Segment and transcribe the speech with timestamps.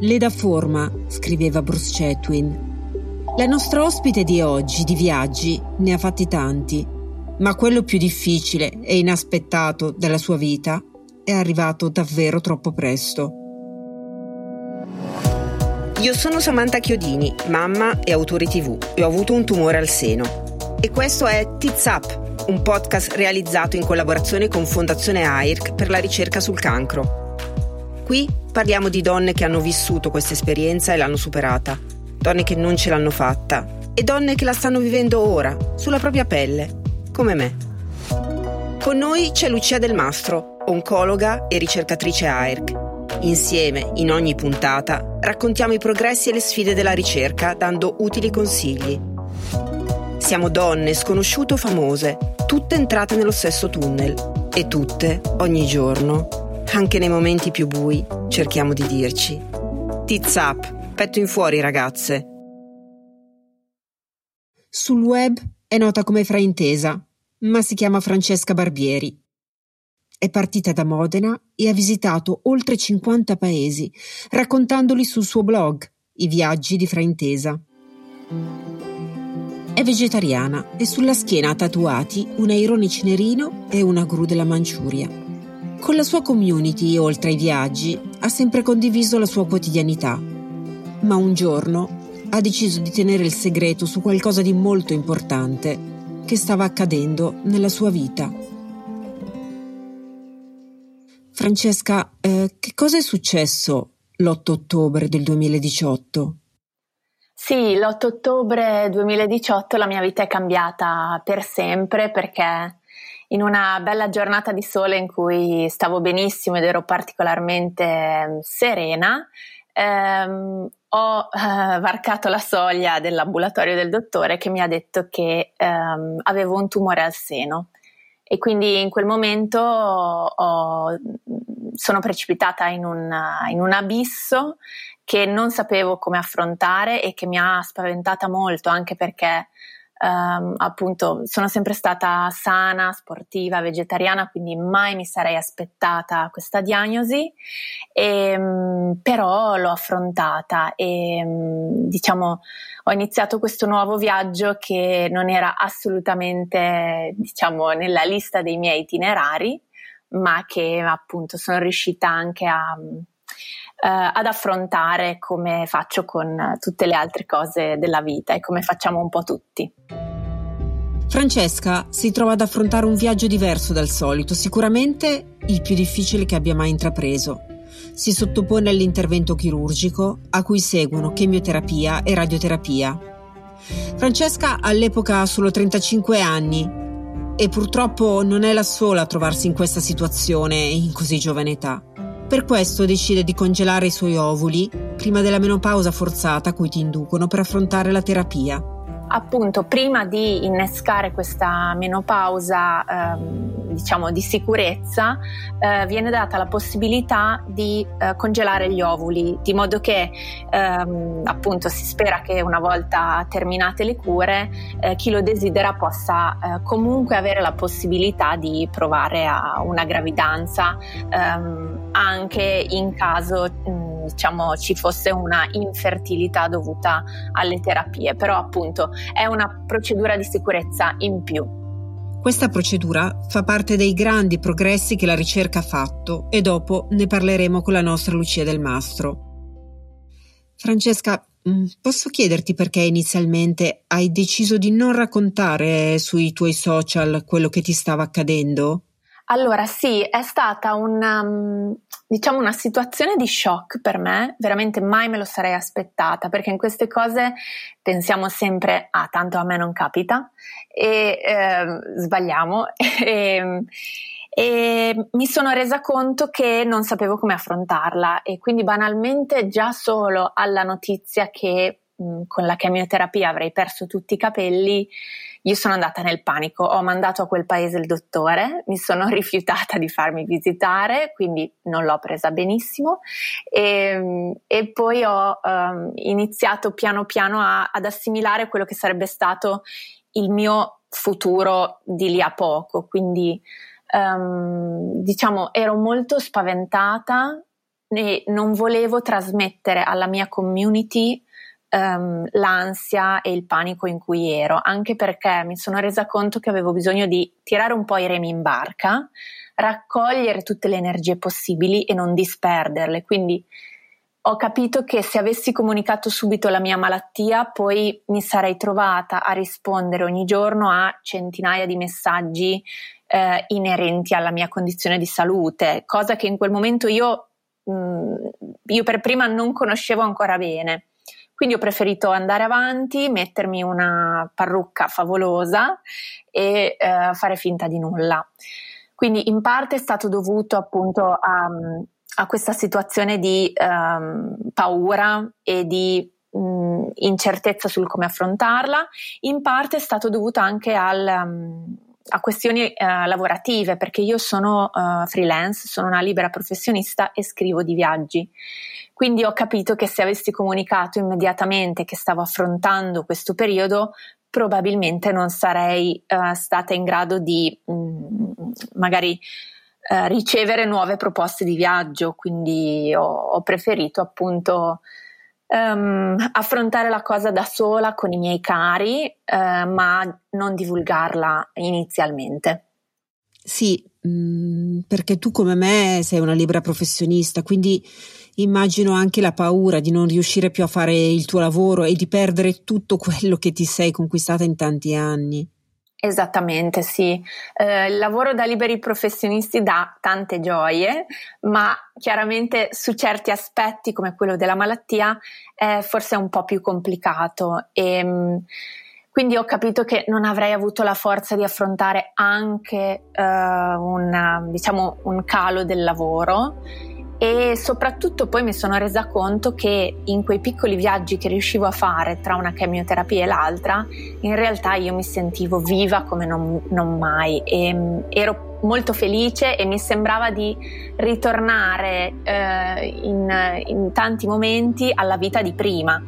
[0.00, 2.66] le dà forma, scriveva Bruce Chatwin.
[3.36, 6.86] La nostra ospite di oggi di viaggi ne ha fatti tanti,
[7.38, 10.82] ma quello più difficile e inaspettato della sua vita
[11.24, 13.32] è arrivato davvero troppo presto.
[16.00, 20.76] Io sono Samantha Chiodini, mamma e autore TV e ho avuto un tumore al seno.
[20.80, 25.98] E questo è Tits Up, un podcast realizzato in collaborazione con Fondazione AIRC per la
[25.98, 27.27] ricerca sul cancro.
[28.08, 31.78] Qui parliamo di donne che hanno vissuto questa esperienza e l'hanno superata,
[32.16, 36.24] donne che non ce l'hanno fatta e donne che la stanno vivendo ora, sulla propria
[36.24, 36.80] pelle,
[37.12, 37.56] come me.
[38.80, 42.72] Con noi c'è Lucia Del Mastro, oncologa e ricercatrice AIRC.
[43.24, 48.98] Insieme, in ogni puntata, raccontiamo i progressi e le sfide della ricerca dando utili consigli.
[50.16, 56.98] Siamo donne sconosciute o famose, tutte entrate nello stesso tunnel e tutte, ogni giorno, anche
[56.98, 59.40] nei momenti più bui, cerchiamo di dirci
[60.04, 62.26] Tits up, petto in fuori ragazze.
[64.70, 67.06] Sul web è nota come fraintesa,
[67.40, 69.18] ma si chiama Francesca Barbieri.
[70.18, 73.92] È partita da Modena e ha visitato oltre 50 paesi,
[74.30, 77.60] raccontandoli sul suo blog, I viaggi di Fraintesa.
[79.74, 85.27] È vegetariana e sulla schiena ha tatuati un airone cinerino e una gru della Manciuria.
[85.80, 90.16] Con la sua community, oltre ai viaggi, ha sempre condiviso la sua quotidianità.
[91.00, 95.78] Ma un giorno ha deciso di tenere il segreto su qualcosa di molto importante
[96.26, 98.30] che stava accadendo nella sua vita.
[101.32, 106.36] Francesca, eh, che cosa è successo l'8 ottobre del 2018?
[107.32, 112.77] Sì, l'8 ottobre 2018 la mia vita è cambiata per sempre perché
[113.28, 119.28] in una bella giornata di sole in cui stavo benissimo ed ero particolarmente ehm, serena,
[119.72, 126.20] ehm, ho eh, varcato la soglia dell'ambulatorio del dottore che mi ha detto che ehm,
[126.22, 127.68] avevo un tumore al seno.
[128.30, 130.98] E quindi in quel momento ho,
[131.74, 133.10] sono precipitata in un,
[133.50, 134.58] in un abisso
[135.02, 139.48] che non sapevo come affrontare e che mi ha spaventata molto anche perché
[140.00, 147.32] Um, appunto sono sempre stata sana, sportiva, vegetariana, quindi mai mi sarei aspettata questa diagnosi,
[147.92, 152.40] e, um, però l'ho affrontata e um, diciamo
[152.84, 159.60] ho iniziato questo nuovo viaggio che non era assolutamente diciamo nella lista dei miei itinerari,
[160.10, 162.76] ma che appunto sono riuscita anche a
[163.80, 169.00] eh, ad affrontare come faccio con tutte le altre cose della vita e come facciamo
[169.00, 169.72] un po' tutti.
[171.08, 176.34] Francesca si trova ad affrontare un viaggio diverso dal solito, sicuramente il più difficile che
[176.34, 177.44] abbia mai intrapreso.
[177.94, 182.98] Si sottopone all'intervento chirurgico, a cui seguono chemioterapia e radioterapia.
[183.96, 186.70] Francesca all'epoca ha solo 35 anni
[187.36, 191.82] e purtroppo non è la sola a trovarsi in questa situazione in così giovane età.
[192.28, 196.78] Per questo decide di congelare i suoi ovuli prima della menopausa forzata a cui ti
[196.78, 198.77] inducono per affrontare la terapia.
[199.10, 205.18] Appunto, prima di innescare questa menopausa, ehm, diciamo di sicurezza,
[205.58, 210.10] eh, viene data la possibilità di eh, congelare gli ovuli, di modo che
[210.50, 216.38] ehm, appunto si spera che una volta terminate le cure, eh, chi lo desidera possa
[216.38, 220.76] eh, comunque avere la possibilità di provare a una gravidanza
[221.08, 228.90] ehm, anche in caso mh, diciamo ci fosse una infertilità dovuta alle terapie, però appunto
[229.12, 231.46] è una procedura di sicurezza in più.
[232.20, 237.06] Questa procedura fa parte dei grandi progressi che la ricerca ha fatto e dopo ne
[237.06, 239.26] parleremo con la nostra Lucia del Mastro.
[240.56, 247.48] Francesca, mm, posso chiederti perché inizialmente hai deciso di non raccontare sui tuoi social quello
[247.48, 248.87] che ti stava accadendo?
[249.30, 251.72] Allora sì, è stata una, mm,
[252.06, 256.56] diciamo una situazione di shock per me, veramente mai me lo sarei aspettata, perché in
[256.56, 257.34] queste cose
[257.82, 260.30] pensiamo sempre, ah tanto a me non capita,
[260.66, 261.66] e eh,
[261.96, 262.68] sbagliamo,
[263.04, 263.64] e,
[264.30, 270.30] e mi sono resa conto che non sapevo come affrontarla e quindi banalmente già solo
[270.34, 274.88] alla notizia che mm, con la chemioterapia avrei perso tutti i capelli,
[275.42, 279.78] io sono andata nel panico, ho mandato a quel paese il dottore, mi sono rifiutata
[279.78, 283.00] di farmi visitare, quindi non l'ho presa benissimo.
[283.48, 289.62] E, e poi ho um, iniziato piano piano a, ad assimilare quello che sarebbe stato
[290.12, 293.40] il mio futuro di lì a poco, quindi
[293.92, 297.42] um, diciamo ero molto spaventata
[297.88, 301.22] e non volevo trasmettere alla mia community
[301.70, 306.50] um, l'ansia e il panico in cui ero, anche perché mi sono resa conto che
[306.50, 309.08] avevo bisogno di tirare un po' i remi in barca,
[309.54, 313.02] raccogliere tutte le energie possibili e non disperderle.
[313.02, 313.44] Quindi
[314.20, 319.32] ho capito che se avessi comunicato subito la mia malattia, poi mi sarei trovata a
[319.32, 322.62] rispondere ogni giorno a centinaia di messaggi
[323.06, 327.28] eh, inerenti alla mia condizione di salute, cosa che in quel momento io,
[327.64, 328.14] mh, mm,
[328.66, 330.88] io per prima non conoscevo ancora bene.
[331.38, 335.80] Quindi ho preferito andare avanti, mettermi una parrucca favolosa
[336.32, 338.28] e eh, fare finta di nulla.
[338.92, 341.48] Quindi in parte è stato dovuto appunto a,
[342.16, 348.88] a questa situazione di um, paura e di mh, incertezza sul come affrontarla,
[349.20, 351.76] in parte è stato dovuto anche al, um,
[352.08, 357.62] a questioni uh, lavorative, perché io sono uh, freelance, sono una libera professionista e scrivo
[357.62, 358.28] di viaggi.
[358.92, 363.92] Quindi ho capito che se avessi comunicato immediatamente che stavo affrontando questo periodo,
[364.30, 368.32] probabilmente non sarei uh, stata in grado di mh, mm,
[368.74, 369.18] magari
[369.90, 374.80] uh, ricevere nuove proposte di viaggio, quindi ho, ho preferito appunto
[375.48, 382.64] um, affrontare la cosa da sola con i miei cari, uh, ma non divulgarla inizialmente.
[383.42, 387.82] Sì, mh, mm, perché tu come me sei una libera professionista, quindi
[388.38, 392.06] Immagino anche la paura di non riuscire più a fare il tuo lavoro e di
[392.06, 395.48] perdere tutto quello che ti sei conquistata in tanti anni.
[396.00, 397.20] Esattamente, sì.
[397.54, 401.06] Eh, il lavoro da liberi professionisti dà tante gioie,
[401.40, 405.18] ma chiaramente su certi aspetti, come quello della malattia,
[405.54, 407.70] è forse un po' più complicato.
[407.72, 408.44] E, ehm,
[409.10, 414.98] quindi ho capito che non avrei avuto la forza di affrontare anche eh, una, diciamo,
[415.02, 416.58] un calo del lavoro
[417.18, 421.72] e soprattutto poi mi sono resa conto che in quei piccoli viaggi che riuscivo a
[421.72, 423.84] fare tra una chemioterapia e l'altra,
[424.20, 429.56] in realtà io mi sentivo viva come non, non mai e mm, ero molto felice
[429.56, 430.56] e mi sembrava di
[430.96, 436.00] ritornare eh, in, in tanti momenti alla vita di prima.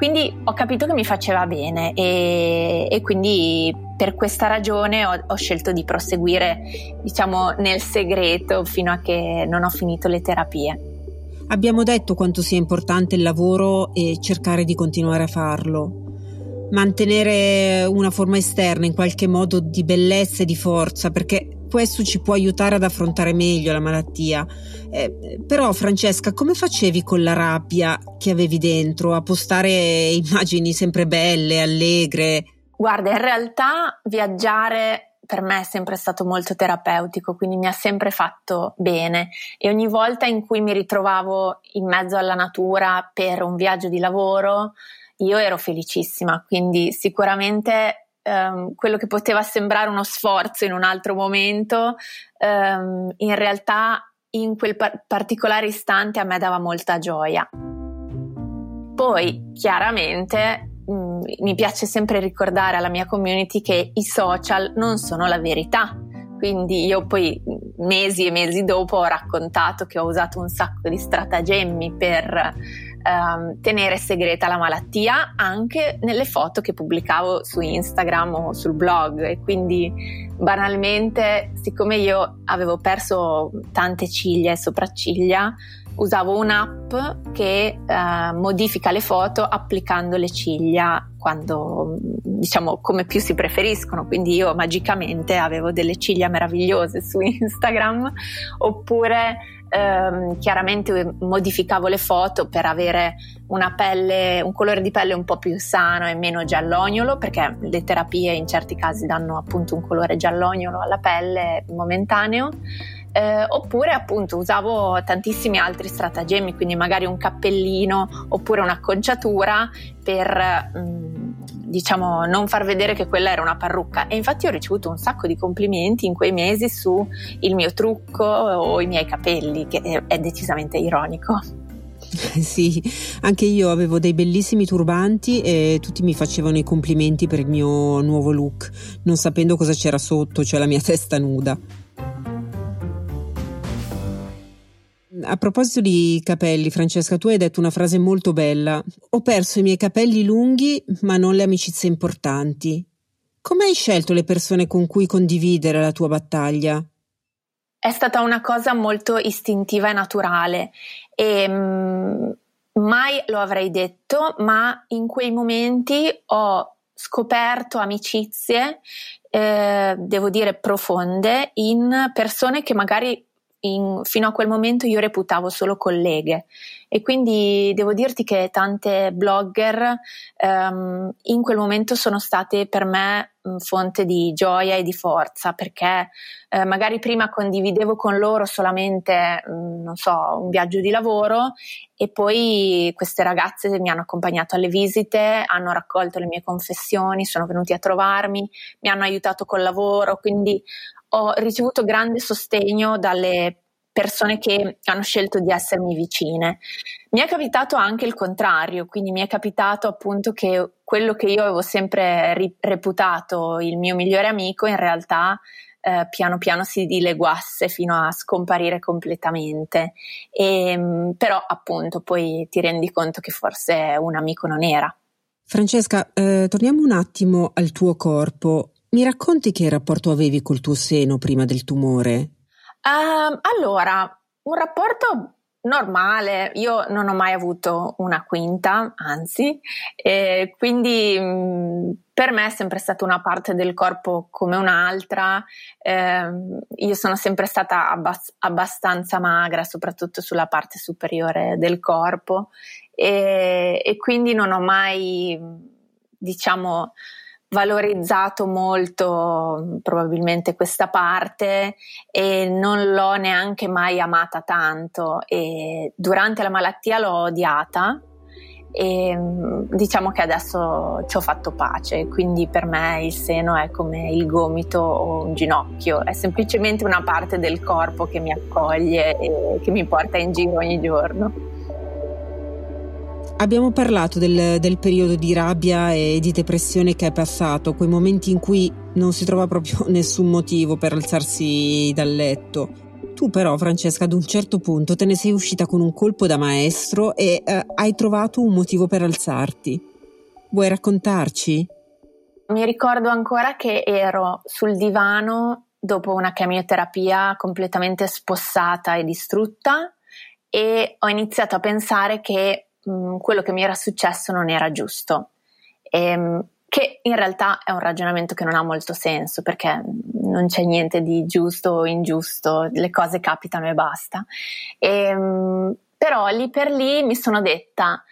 [0.00, 5.34] Quindi ho capito che mi faceva bene e, e quindi per questa ragione ho, ho,
[5.34, 6.58] scelto di proseguire,
[7.02, 10.80] diciamo, nel segreto fino a che non ho finito le terapie.
[11.48, 15.92] Abbiamo detto quanto sia importante il lavoro e cercare di continuare a farlo.
[16.70, 22.20] Mantenere una forma esterna in qualche modo di bellezza e di forza, perché questo ci
[22.20, 24.44] può aiutare ad affrontare meglio la malattia.
[24.90, 31.06] Eh, però Francesca, come facevi con la rabbia che avevi dentro a postare immagini sempre
[31.06, 32.44] belle, allegre?
[32.76, 38.10] Guarda, in realtà viaggiare per me è sempre stato molto terapeutico, quindi mi ha sempre
[38.10, 39.28] fatto bene
[39.58, 44.00] e ogni volta in cui mi ritrovavo in mezzo alla natura per un viaggio di
[44.00, 44.72] lavoro,
[45.18, 51.14] io ero felicissima, quindi sicuramente um, quello che poteva sembrare uno sforzo in un altro
[51.14, 51.96] momento,
[52.38, 57.48] um, in realtà in quel par- particolare istante a me dava molta gioia.
[58.94, 64.98] Poi chiaramente mh, mm, mi piace sempre ricordare alla mia community che i social non
[64.98, 65.96] sono la verità.
[66.38, 67.38] Quindi io poi
[67.78, 72.54] mesi e mesi dopo ho raccontato che ho usato un sacco di stratagemmi per
[73.02, 79.22] ehm, tenere segreta la malattia anche nelle foto che pubblicavo su Instagram o sul blog.
[79.22, 85.54] E quindi banalmente siccome io avevo perso tante ciglia e sopracciglia
[85.96, 86.94] usavo un'app
[87.32, 94.06] che eh, modifica le foto applicando le ciglia quando diciamo come più si preferiscono.
[94.06, 98.10] Quindi io magicamente avevo delle ciglia meravigliose su Instagram
[98.58, 103.16] oppure ehm, chiaramente modificavo le foto per avere
[103.74, 108.32] pelle un colore di pelle un po' più sano e meno giallognolo perché le terapie
[108.32, 112.50] in certi casi danno appunto un colore giallognolo alla pelle momentaneo.
[113.12, 119.68] Eh, oppure appunto usavo tantissimi altri stratagemmi, quindi magari un cappellino oppure un'acconciatura
[120.04, 121.29] per mh, mm,
[121.70, 125.26] diciamo non far vedere che quella era una parrucca e infatti ho ricevuto un sacco
[125.26, 127.06] di complimenti in quei mesi su
[127.40, 131.38] il mio trucco o i miei capelli che è decisamente ironico.
[132.40, 132.82] Sì,
[133.20, 138.00] anche io avevo dei bellissimi turbanti e tutti mi facevano i complimenti per il mio
[138.00, 138.70] nuovo look,
[139.04, 141.56] non sapendo cosa c'era sotto, cioè la mia testa nuda.
[145.22, 148.82] A proposito di capelli, Francesca, tu hai detto una frase molto bella.
[149.10, 152.84] Ho perso i miei capelli lunghi, ma non le amicizie importanti.
[153.40, 156.82] Come hai scelto le persone con cui condividere la tua battaglia?
[157.78, 160.72] È stata una cosa molto istintiva e naturale
[161.14, 162.30] e mh, mm,
[162.82, 168.80] mai lo avrei detto, ma in quei momenti ho scoperto amicizie,
[169.30, 173.26] eh, devo dire profonde, in persone che magari
[173.60, 176.46] in, fino a quel momento io reputavo solo colleghe.
[176.88, 179.98] E quindi devo dirti che tante blogger
[180.42, 186.10] um, in quel momento sono state per me fonte di gioia e di forza perché
[186.50, 191.52] uh, magari prima condividevo con loro solamente non so un viaggio di lavoro
[191.96, 197.46] e poi queste ragazze mi hanno accompagnato alle visite hanno raccolto le mie confessioni sono
[197.46, 198.46] venuti a trovarmi
[198.80, 200.62] mi hanno aiutato col lavoro quindi
[201.10, 203.62] ho ricevuto grande sostegno dalle
[203.92, 206.58] persone che hanno scelto di essermi vicine.
[207.10, 211.42] Mi è capitato anche il contrario, quindi mi è capitato appunto che quello che io
[211.42, 215.40] avevo sempre ri- reputato il mio migliore amico in realtà
[215.80, 219.92] eh, piano piano si dileguasse fino a scomparire completamente.
[220.30, 224.94] E, ehm, però appunto poi ti rendi conto che forse un amico non era.
[225.44, 228.70] Francesca, eh, torniamo un attimo al tuo corpo.
[228.92, 232.30] Mi racconti che rapporto avevi col tuo seno prima del tumore?
[232.82, 239.60] Uh, allora, un rapporto normale, io non ho mai avuto una quinta, anzi,
[239.94, 245.44] e quindi mh, mm, per me è sempre stata una parte del corpo come un'altra.
[245.78, 246.30] Eh,
[246.76, 252.48] io sono sempre stata abbas- abbastanza magra, soprattutto sulla parte superiore del corpo,
[252.92, 255.38] e, e quindi non ho mai,
[256.18, 256.92] diciamo,
[257.50, 261.74] valorizzato molto probabilmente questa parte
[262.10, 265.20] e non l'ho neanche mai amata tanto.
[265.26, 268.00] E durante la malattia l'ho odiata
[268.72, 269.18] e
[269.68, 272.06] diciamo che adesso ci ho fatto pace.
[272.06, 276.04] Quindi per me il seno è come il gomito o un ginocchio.
[276.04, 280.56] È semplicemente una parte del corpo che mi accoglie e che mi porta in giro
[280.56, 281.58] ogni giorno
[283.40, 288.30] Abbiamo parlato del, del, periodo di rabbia e di depressione che è passato, quei momenti
[288.30, 292.68] in cui non si trova proprio nessun motivo per alzarsi dal letto.
[293.14, 296.36] Tu però, Francesca, ad un certo punto te ne sei uscita con un colpo da
[296.36, 299.82] maestro e eh, hai trovato un motivo per alzarti.
[300.50, 301.66] Vuoi raccontarci?
[302.48, 309.94] Mi ricordo ancora che ero sul divano dopo una chemioterapia completamente spossata e distrutta
[310.50, 315.30] e ho iniziato a pensare che mm, quello che mi era successo non era giusto.
[315.82, 319.82] E, ehm, che in realtà è un ragionamento che non ha molto senso perché
[320.22, 324.24] non c'è niente di giusto o ingiusto, le cose capitano e basta.
[324.78, 328.02] E, ehm, però lì per lì mi sono detta,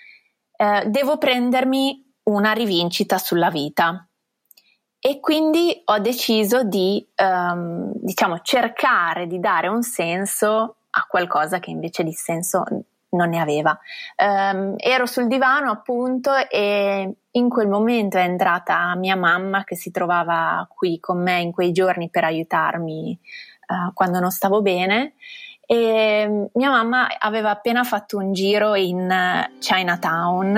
[0.57, 4.07] eh, devo prendermi una rivincita sulla vita.
[5.01, 11.71] E quindi ho deciso di, um, diciamo, cercare di dare un senso a qualcosa che
[11.71, 12.65] invece di senso
[13.11, 13.79] non ne aveva.
[14.17, 19.91] Um, ero sul divano appunto e in quel momento è entrata mia mamma che si
[19.91, 23.19] trovava qui con me in quei giorni per aiutarmi
[23.69, 25.15] uh, quando non stavo bene
[25.71, 29.15] e mia mamma aveva appena fatto un giro in
[29.59, 30.57] Chinatown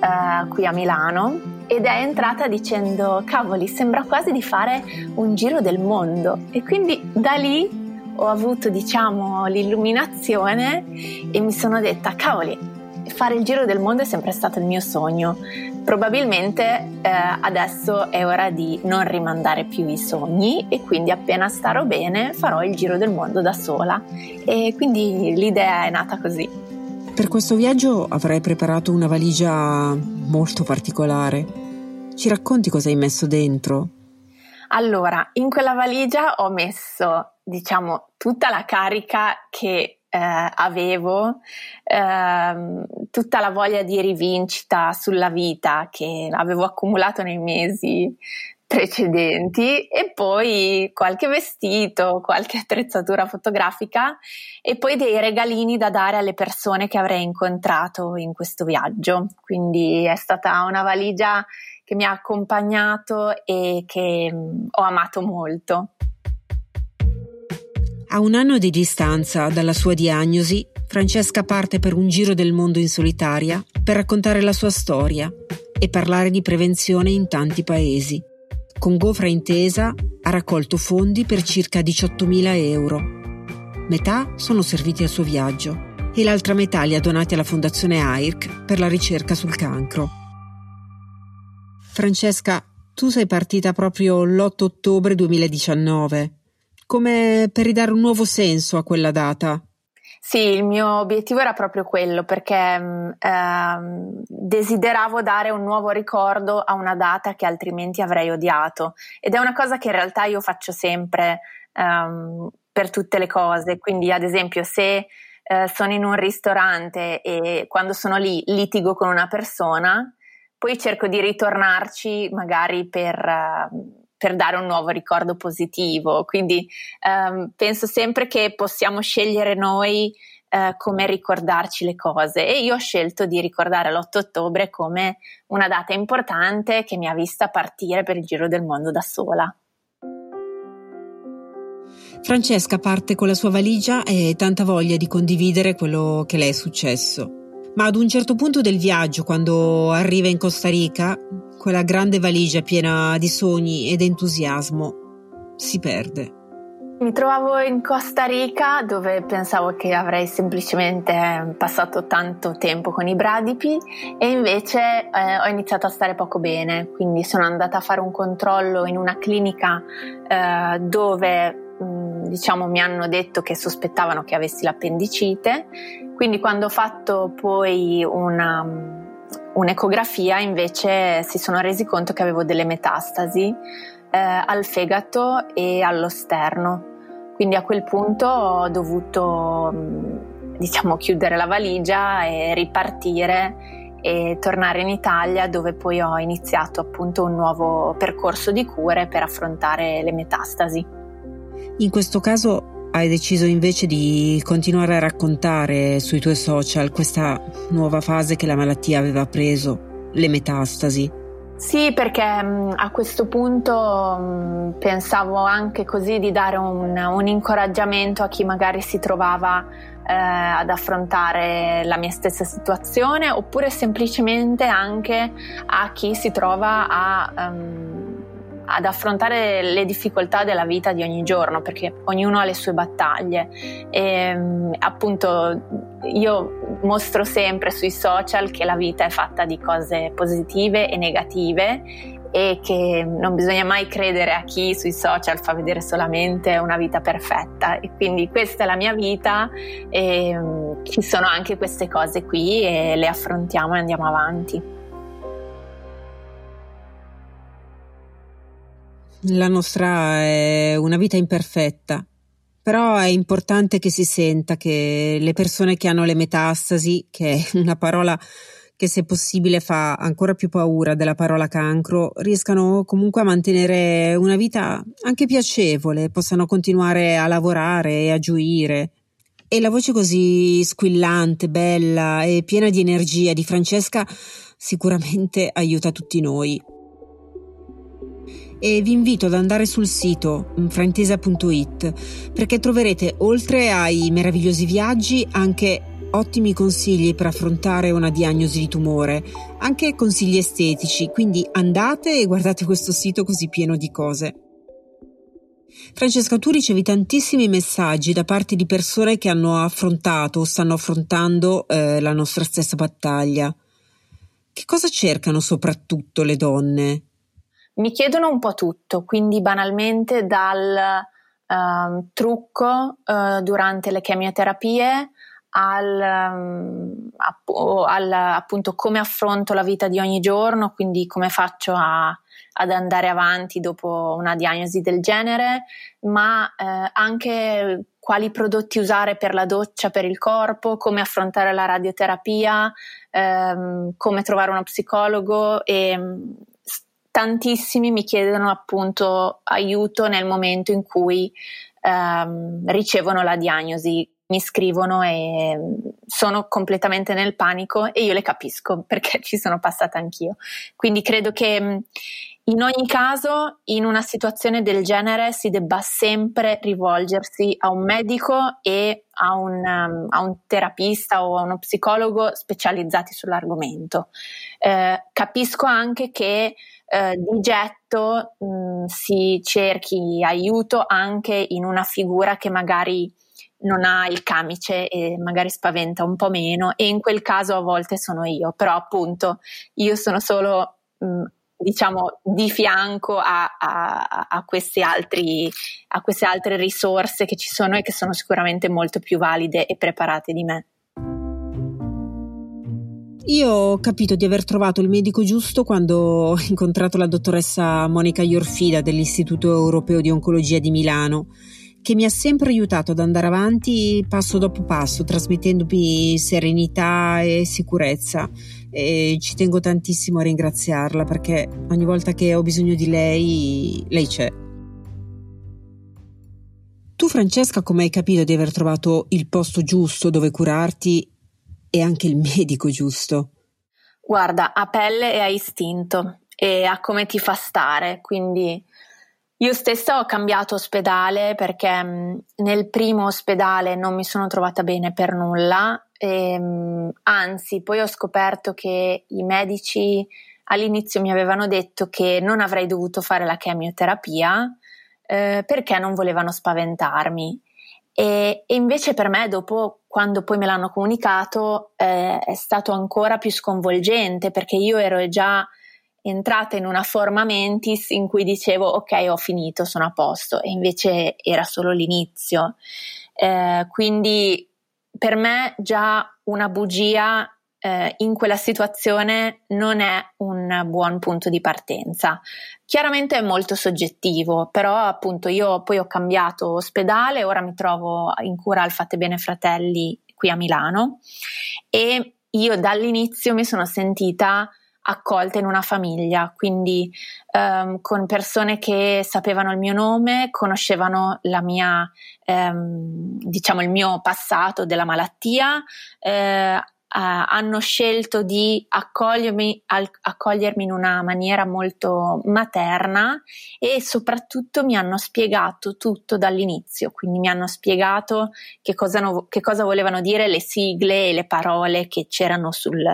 [0.00, 4.82] uh, qui a Milano ed è entrata dicendo cavoli sembra quasi di fare
[5.14, 7.81] un giro del mondo e quindi da lì
[8.14, 10.84] ho avuto diciamo l'illuminazione
[11.30, 12.80] e mi sono detta cavoli
[13.14, 15.36] fare il giro del mondo è sempre stato il mio sogno
[15.84, 21.84] probabilmente eh, adesso è ora di non rimandare più i sogni e quindi appena starò
[21.84, 24.02] bene farò il giro del mondo da sola
[24.44, 26.48] e quindi l'idea è nata così.
[27.14, 31.46] Per questo viaggio avrai preparato una valigia molto particolare.
[32.14, 33.88] Ci racconti cosa hai messo dentro?
[34.74, 41.40] Allora, in quella valigia ho messo, diciamo, tutta la carica che eh, avevo
[41.84, 48.16] eh, tutta la voglia di rivincita sulla vita che avevo accumulato nei mesi
[48.66, 54.18] precedenti e poi qualche vestito, qualche attrezzatura fotografica
[54.62, 59.26] e poi dei regalini da dare alle persone che avrei incontrato in questo viaggio.
[59.42, 61.44] Quindi è stata una valigia
[61.92, 65.90] che mi ha accompagnato e che mh, ho amato molto.
[68.08, 72.78] A un anno di distanza dalla sua diagnosi, Francesca parte per un giro del mondo
[72.78, 75.30] in solitaria per raccontare la sua storia
[75.78, 78.22] e parlare di prevenzione in tanti paesi.
[78.78, 83.00] Con Gofra Intesa ha raccolto fondi per circa 18.000 euro.
[83.88, 88.64] Metà sono serviti al suo viaggio e l'altra metà li ha donati alla Fondazione AIRC
[88.64, 90.20] per la ricerca sul cancro.
[91.92, 96.36] Francesca, tu sei partita proprio l'8 ottobre 2019
[96.86, 99.58] come per ridare un nuovo senso a quella data.
[100.20, 106.60] Sì, il mio obiettivo era proprio quello perché mm, ehm, desideravo dare un nuovo ricordo
[106.60, 108.92] a una data che altrimenti avrei odiato.
[109.20, 111.40] Ed è una cosa che in realtà io faccio sempre
[111.72, 115.06] ehm, per tutte le cose, quindi ad esempio se
[115.42, 120.14] eh, sono in un ristorante e quando sono lì litigo con una persona,
[120.62, 123.18] poi cerco di ritornarci magari per...
[123.18, 126.22] Eh, per dare un nuovo ricordo positivo.
[126.24, 126.68] Quindi
[127.00, 130.14] ehm, penso sempre che possiamo scegliere noi
[130.48, 135.16] eh, come ricordarci le cose e io ho scelto di ricordare l'8 ottobre come
[135.48, 139.52] una data importante che mi ha vista partire per il giro del mondo da sola.
[142.22, 146.52] Francesca parte con la sua valigia e tanta voglia di condividere quello che le è
[146.52, 147.41] successo.
[147.74, 151.16] Ma ad un certo punto del viaggio, quando arriva in Costa Rica,
[151.58, 156.40] quella grande valigia piena di sogni ed entusiasmo si perde.
[156.98, 163.16] Mi trovavo in Costa Rica dove pensavo che avrei semplicemente passato tanto tempo con i
[163.16, 163.76] bradipi
[164.18, 168.12] e invece eh, ho iniziato a stare poco bene, quindi sono andata a fare un
[168.12, 169.82] controllo in una clinica
[170.28, 171.71] eh, dove
[172.28, 175.66] diciamo mi hanno detto che sospettavano che avessi l'appendicite,
[176.14, 179.00] quindi quando ho fatto poi una
[179.54, 183.54] un'ecografia invece si sono resi conto che avevo delle metastasi
[184.10, 186.90] eh, al fegato e allo sterno.
[187.34, 190.16] Quindi a quel punto ho dovuto mm,
[190.58, 197.24] diciamo chiudere la valigia e ripartire e tornare in Italia dove poi ho iniziato appunto
[197.24, 201.00] un nuovo percorso di cure per affrontare le metastasi.
[201.78, 208.00] In questo caso hai deciso invece di continuare a raccontare sui tuoi social questa nuova
[208.00, 211.20] fase che la malattia aveva preso, le metastasi.
[211.56, 218.22] Sì, perché mh, a questo punto mh, pensavo anche così di dare un, un, incoraggiamento
[218.22, 219.64] a chi magari si trovava
[220.04, 225.32] eh, ad affrontare la mia stessa situazione oppure semplicemente anche
[225.64, 227.32] a chi si trova a...
[227.48, 228.21] Um,
[228.74, 233.48] ad affrontare le difficoltà della vita di ogni giorno, perché ognuno ha le sue battaglie.
[233.90, 235.60] E appunto
[236.04, 241.82] io mostro sempre sui social che la vita è fatta di cose positive e negative
[242.34, 247.00] e che non bisogna mai credere a chi sui social fa vedere solamente una vita
[247.00, 249.50] perfetta e quindi questa è la mia vita
[249.90, 250.40] e
[250.84, 254.71] ci sono anche queste cose qui e le affrontiamo e andiamo avanti.
[259.26, 262.04] La nostra è una vita imperfetta,
[262.60, 267.56] però è importante che si senta che le persone che hanno le metastasi, che è
[267.56, 268.18] una parola
[268.74, 274.34] che se possibile fa ancora più paura della parola cancro, riescano comunque a mantenere una
[274.34, 278.90] vita anche piacevole, possano continuare a lavorare e a gioire.
[279.46, 284.04] E la voce così squillante, bella e piena di energia di Francesca
[284.56, 286.60] sicuramente aiuta tutti noi
[288.64, 295.82] e vi invito ad andare sul sito fraintesa.it perché troverete oltre ai meravigliosi viaggi anche
[296.10, 299.24] ottimi consigli per affrontare una diagnosi di tumore,
[299.58, 304.34] anche consigli estetici, quindi andate e guardate questo sito così pieno di cose.
[305.94, 311.66] Francesca, tu ricevi tantissimi messaggi da parte di persone che hanno affrontato o stanno affrontando
[311.66, 313.52] eh, la nostra stessa battaglia.
[314.52, 317.02] Che cosa cercano soprattutto le donne?
[317.74, 321.00] Mi chiedono un po' tutto, quindi banalmente dal
[321.46, 325.10] uh, trucco uh, durante le chemioterapie
[325.54, 331.72] al, um, app- al, appunto come affronto la vita di ogni giorno, quindi come faccio
[331.74, 335.64] a, ad andare avanti dopo una diagnosi del genere,
[336.00, 341.66] ma eh, anche quali prodotti usare per la doccia per il corpo, come affrontare la
[341.66, 342.72] radioterapia,
[343.10, 345.98] ehm, come trovare uno psicologo e
[347.12, 351.30] tantissimi mi chiedono appunto aiuto nel momento in cui
[351.80, 355.58] ehm, ricevono la diagnosi, mi scrivono e
[356.06, 360.36] sono completamente nel panico e io le capisco perché ci sono passata anch'io.
[360.74, 361.82] Quindi credo che
[362.44, 368.58] in ogni caso, in una situazione del genere si debba sempre rivolgersi a un medico
[368.62, 374.08] e a un, um, a un terapista o a uno psicologo specializzati sull'argomento.
[374.58, 381.84] Eh, capisco anche che eh, di getto mh, mm, si cerchi aiuto anche in una
[381.84, 383.08] figura che magari
[383.58, 387.60] non ha il camice e magari spaventa un po' meno e in quel caso a
[387.60, 389.38] volte sono io, però appunto
[389.74, 391.24] io sono solo mh, mm,
[391.62, 394.44] diciamo di fianco a, a, a,
[394.84, 395.50] altri,
[395.88, 399.76] a queste altre risorse che ci sono e che sono sicuramente molto più valide e
[399.76, 400.66] preparate di me.
[403.26, 408.22] Io ho capito di aver trovato il medico giusto quando ho incontrato la dottoressa Monica
[408.22, 411.28] Iorfida dell'Istituto Europeo di Oncologia di Milano,
[411.82, 418.28] che mi ha sempre aiutato ad andare avanti passo dopo passo, trasmettendomi serenità e sicurezza.
[418.74, 424.06] E ci tengo tantissimo a ringraziarla perché ogni volta che ho bisogno di lei, lei
[424.06, 424.28] c'è.
[426.96, 431.06] Tu Francesca, come hai capito di aver trovato il posto giusto dove curarti
[431.68, 433.30] e anche il medico giusto?
[434.00, 438.64] Guarda, a pelle e a istinto e a come ti fa stare, quindi
[439.42, 445.14] io stessa ho cambiato ospedale perché nel primo ospedale non mi sono trovata bene per
[445.14, 450.04] nulla, e, mh, anzi poi ho scoperto che i medici
[450.46, 454.58] all'inizio mi avevano detto che non avrei dovuto fare la chemioterapia
[455.06, 457.40] eh, perché non volevano spaventarmi
[457.94, 463.18] e, e, invece per me dopo, quando poi me l'hanno comunicato, eh, è stato ancora
[463.18, 465.46] più sconvolgente perché io ero già
[466.00, 470.50] entrata in una forma mentis in cui dicevo ok ho finito, sono a posto e
[470.50, 472.56] invece era solo l'inizio.
[473.14, 474.48] Eh, quindi
[475.02, 481.40] per me già una bugia eh, in quella situazione non è un buon punto di
[481.40, 482.20] partenza.
[482.64, 488.36] Chiaramente è molto soggettivo, però appunto io poi ho cambiato ospedale, ora mi trovo in
[488.36, 491.00] cura al Fatte Bene Fratelli qui a Milano
[491.68, 494.48] e io dall'inizio mi sono sentita
[494.82, 496.90] accolta in una famiglia, quindi
[497.32, 501.90] um, con persone che sapevano il mio nome, conoscevano mia,
[502.26, 505.62] um, diciamo il mio passato della malattia,
[505.98, 506.60] eh,
[506.94, 513.22] hanno scelto di accogliermi, al, accogliermi, in una maniera molto materna
[513.58, 519.40] e soprattutto mi hanno spiegato tutto dall'inizio, quindi mi hanno spiegato che cosa, no, che
[519.40, 522.84] cosa volevano dire le sigle e le parole che c'erano sul,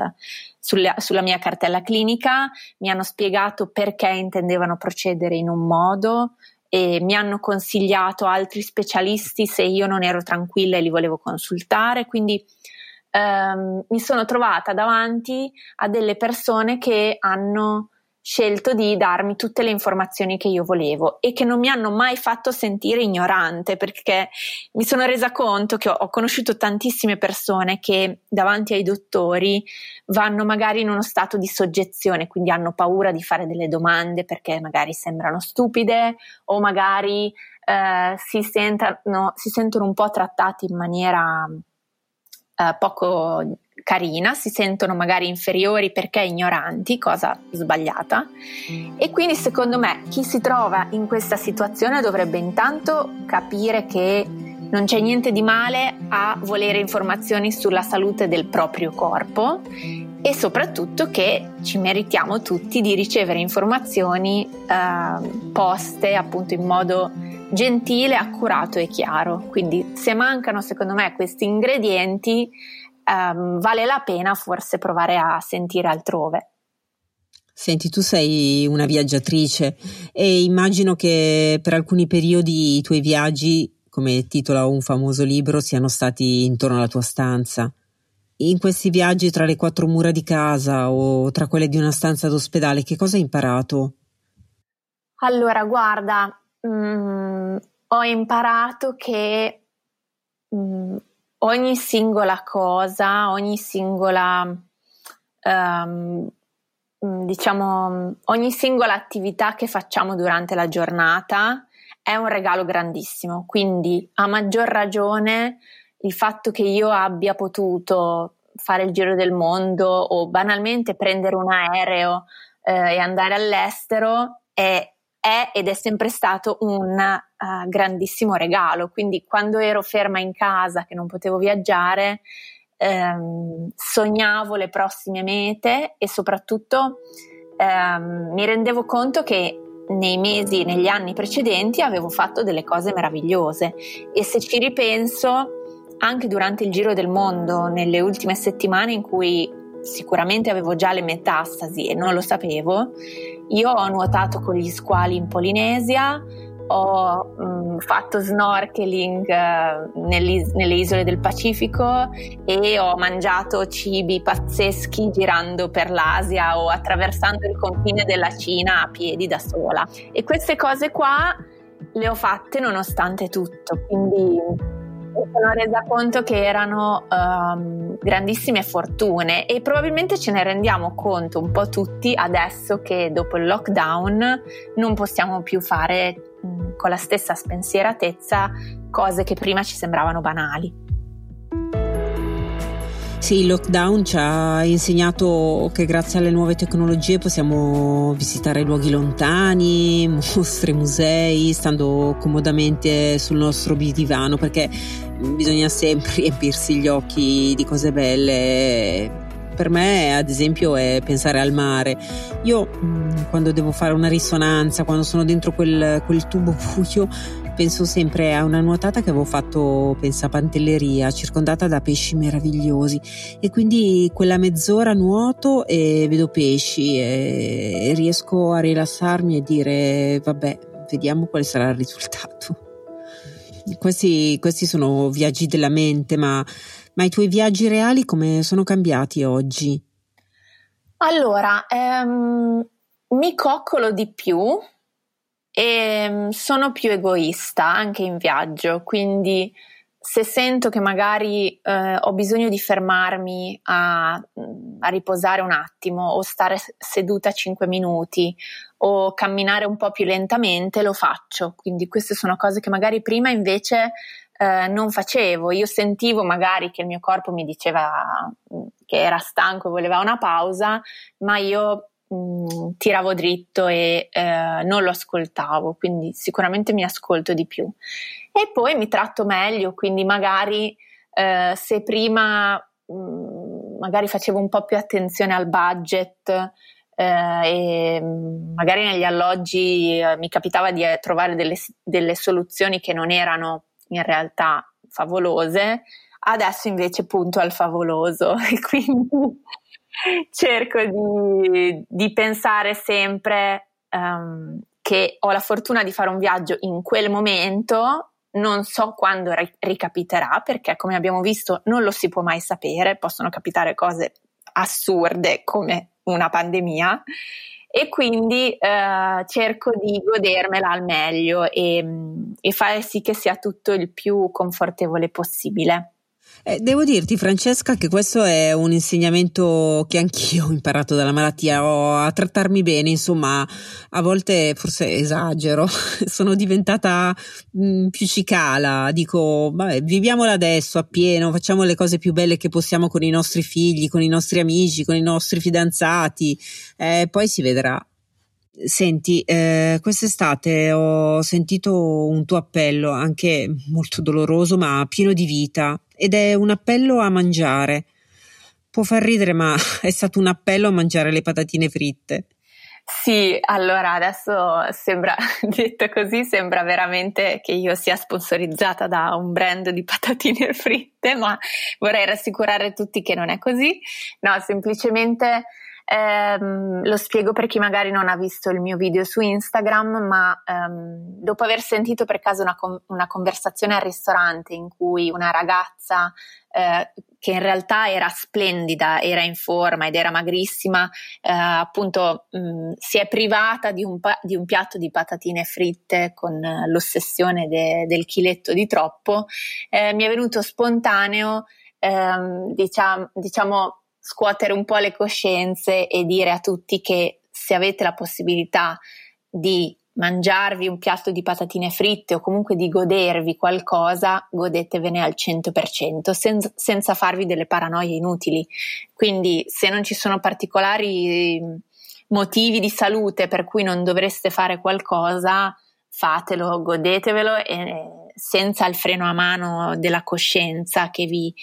[0.61, 6.35] sulla, sulla mia cartella clinica, mi hanno spiegato perché intendevano procedere in un modo,
[6.71, 9.47] e mi hanno consigliato altri specialisti.
[9.47, 12.45] Se io non ero tranquilla e li volevo consultare, quindi
[13.11, 17.91] ehm, mi sono trovata davanti a delle persone che hanno
[18.29, 22.15] scelto di darmi tutte le informazioni che io volevo e che non mi hanno mai
[22.15, 24.29] fatto sentire ignorante perché
[24.73, 29.65] mi sono resa conto che ho, ho conosciuto tantissime persone che davanti ai dottori
[30.09, 34.61] vanno magari in uno stato di soggezione, quindi hanno paura di fare delle domande perché
[34.61, 36.17] magari sembrano stupide
[36.47, 37.33] o magari
[37.65, 41.49] eh, si, sentano, si sentono un po' trattati in maniera
[42.59, 48.29] eh, poco carina, si sentono magari inferiori perché ignoranti, cosa sbagliata.
[48.99, 54.27] E quindi secondo me chi si trova in questa situazione dovrebbe intanto capire che
[54.71, 59.63] non c'è niente di male a volere informazioni sulla salute del proprio corpo
[60.29, 67.11] e soprattutto che ci meritiamo tutti di ricevere informazioni eh, poste appunto in modo
[67.51, 69.47] gentile, accurato e chiaro.
[69.49, 72.51] Quindi se mancano secondo me questi ingredienti
[73.11, 76.51] um, vale la pena forse provare a sentire altrove.
[77.55, 79.79] Senti, tu sei una viaggiatrice
[80.13, 85.89] e immagino che per alcuni periodi i tuoi viaggi, come titola un famoso libro, siano
[85.89, 87.73] stati intorno alla tua stanza.
[88.41, 92.29] In questi viaggi tra le quattro mura di casa o tra quelle di una stanza
[92.29, 93.95] d'ospedale, che cosa hai imparato?
[95.17, 97.57] Allora, guarda, mh, mm,
[97.89, 99.63] ho imparato che
[100.51, 100.97] mh, mm,
[101.39, 104.57] ogni singola cosa, ogni singola,
[105.43, 106.31] um,
[107.01, 111.67] diciamo, ogni singola attività che facciamo durante la giornata
[112.01, 113.45] è un regalo grandissimo.
[113.47, 115.59] Quindi, a maggior ragione,
[116.01, 121.51] il fatto che io abbia potuto fare il giro del mondo o banalmente prendere un
[121.51, 122.25] aereo
[122.63, 128.89] eh, e andare all'estero è è ed è sempre stato un uh, grandissimo regalo.
[128.89, 132.21] Quindi quando ero ferma in casa, che non potevo viaggiare,
[132.77, 137.01] ehm, sognavo le prossime mete e soprattutto
[137.57, 143.75] ehm, mi rendevo conto che nei mesi, negli anni precedenti avevo fatto delle cose meravigliose
[144.13, 145.58] e se ci ripenso
[145.99, 151.03] anche durante il giro del mondo, nelle ultime settimane in cui sicuramente avevo già le
[151.03, 152.93] metastasi e non lo sapevo,
[153.49, 156.23] io ho nuotato con gli squali in Polinesia,
[156.71, 162.11] ho mh, mm, fatto snorkeling uh, nelle isole del Pacifico
[162.45, 168.89] e ho mangiato cibi pazzeschi girando per l'Asia o attraversando il confine della Cina a
[168.89, 169.87] piedi da sola.
[170.13, 171.35] E queste cose qua
[171.93, 174.78] le ho fatte nonostante tutto, quindi
[175.19, 181.41] mi sono resa conto che erano um, grandissime fortune e probabilmente ce ne rendiamo conto
[181.41, 184.43] un po' tutti adesso che dopo il lockdown
[184.77, 188.51] non possiamo più fare um, con la stessa spensieratezza
[188.91, 190.87] cose che prima ci sembravano banali.
[193.29, 200.07] Sì, il lockdown ci ha insegnato che grazie alle nuove tecnologie possiamo visitare luoghi lontani,
[200.09, 204.71] mostre, musei, stando comodamente sul nostro bidivano, perché
[205.35, 209.27] bisogna sempre riempirsi gli occhi di cose belle
[209.59, 211.99] per me ad esempio è pensare al mare.
[212.45, 217.09] Io mm, quando devo fare una risonanza, quando sono dentro quel, quel tubo buio,
[217.57, 223.01] penso sempre a una nuotata che avevo fatto, pensa a Pantelleria, circondata da pesci meravigliosi
[223.41, 230.59] e quindi quella mezz'ora nuoto e vedo pesci e riesco a rilassarmi e dire vabbè,
[230.89, 232.68] vediamo quale sarà il risultato.
[233.77, 236.45] Questi, questi sono viaggi della mente, ma,
[236.95, 239.83] ma i tuoi viaggi reali come sono cambiati oggi?
[240.99, 242.67] Allora, ehm,
[243.09, 244.59] mi coccolo di più
[245.51, 249.53] e ehm, sono più egoista anche in viaggio, quindi
[250.01, 256.23] se sento che magari eh, ho bisogno di fermarmi a, a, riposare un attimo o
[256.23, 258.35] stare seduta 5 minuti
[258.79, 261.55] o camminare un po' più lentamente, lo faccio.
[261.57, 263.93] Quindi queste sono cose che magari prima invece
[264.39, 265.51] eh, non facevo.
[265.51, 269.99] Io sentivo magari che il mio corpo mi diceva mm, che era stanco e voleva
[270.01, 270.81] una pausa,
[271.19, 277.35] ma io mh, mm, tiravo dritto e eh, non lo ascoltavo, quindi sicuramente mi ascolto
[277.35, 277.69] di più.
[278.33, 280.77] E poi mi tratto meglio, quindi magari
[281.13, 282.55] eh, se prima
[282.87, 286.53] mh, mm, magari facevo un po' più attenzione al budget,
[287.01, 288.01] e
[288.57, 293.67] magari negli alloggi eh, mi capitava di eh, trovare delle, delle, soluzioni che non erano
[293.91, 295.85] in realtà favolose,
[296.27, 298.35] adesso invece punto al favoloso.
[298.51, 299.43] E quindi
[300.33, 306.83] cerco di, di, pensare sempre um, che ho la fortuna di fare un viaggio in
[306.83, 312.23] quel momento, non so quando ri- ricapiterà perché come abbiamo visto non lo si può
[312.23, 314.15] mai sapere, possono capitare cose
[314.59, 317.03] assurde come una pandemia
[317.71, 321.85] e quindi eh, cerco di godermela al meglio e,
[322.41, 325.98] e fare sì che sia tutto il più confortevole possibile.
[326.49, 331.63] Eh, devo dirti, Francesca, che questo è un insegnamento che anch'io ho imparato dalla malattia,
[331.63, 333.47] ho a trattarmi bene, insomma,
[333.91, 335.67] a volte forse esagero,
[336.07, 337.15] sono diventata
[337.51, 342.49] mh, mm, più cicala, dico, vabbè, viviamola adesso appieno, facciamo le cose più belle che
[342.49, 346.39] possiamo con i nostri figli, con i nostri amici, con i nostri fidanzati,
[346.79, 347.79] eh, poi si vedrà.
[348.65, 355.79] Senti, eh, quest'estate ho sentito un tuo appello, anche molto doloroso, ma pieno di vita,
[355.99, 357.85] ed è un appello a mangiare.
[358.71, 362.27] Può far ridere, ma è stato un appello a mangiare le patatine fritte.
[362.91, 369.69] Sì, allora adesso sembra, detto così, sembra veramente che io sia sponsorizzata da un brand
[369.71, 371.39] di patatine fritte, ma
[371.79, 373.79] vorrei rassicurare tutti che non è così.
[374.21, 375.45] No, semplicemente
[375.89, 380.43] ehm, lo spiego per chi magari non ha visto il mio video su Instagram, ma
[380.45, 382.57] ehm, dopo aver sentito per caso una,
[382.89, 386.13] una, conversazione al ristorante in cui una ragazza
[386.51, 390.89] eh, che in realtà era splendida, era in forma ed era magrissima,
[391.23, 395.45] eh, appunto mh, mm, si è privata di un, pa- di un, piatto di patatine
[395.45, 399.27] fritte con eh, l'ossessione de- del chiletto di troppo,
[399.71, 401.45] eh, mi è venuto spontaneo
[401.79, 407.85] ehm, diciamo, diciamo scuotere un po' le coscienze e dire a tutti che se avete
[407.85, 408.79] la possibilità
[409.29, 416.13] di mangiarvi un piatto di patatine fritte o comunque di godervi qualcosa, godetevene al 100%
[416.13, 418.47] senza, senza farvi delle paranoie inutili.
[418.95, 421.43] Quindi se non ci sono particolari
[422.09, 425.55] motivi di salute per cui non dovreste fare qualcosa,
[425.91, 431.35] fatelo, godetevelo e senza il freno a mano della coscienza che, vi,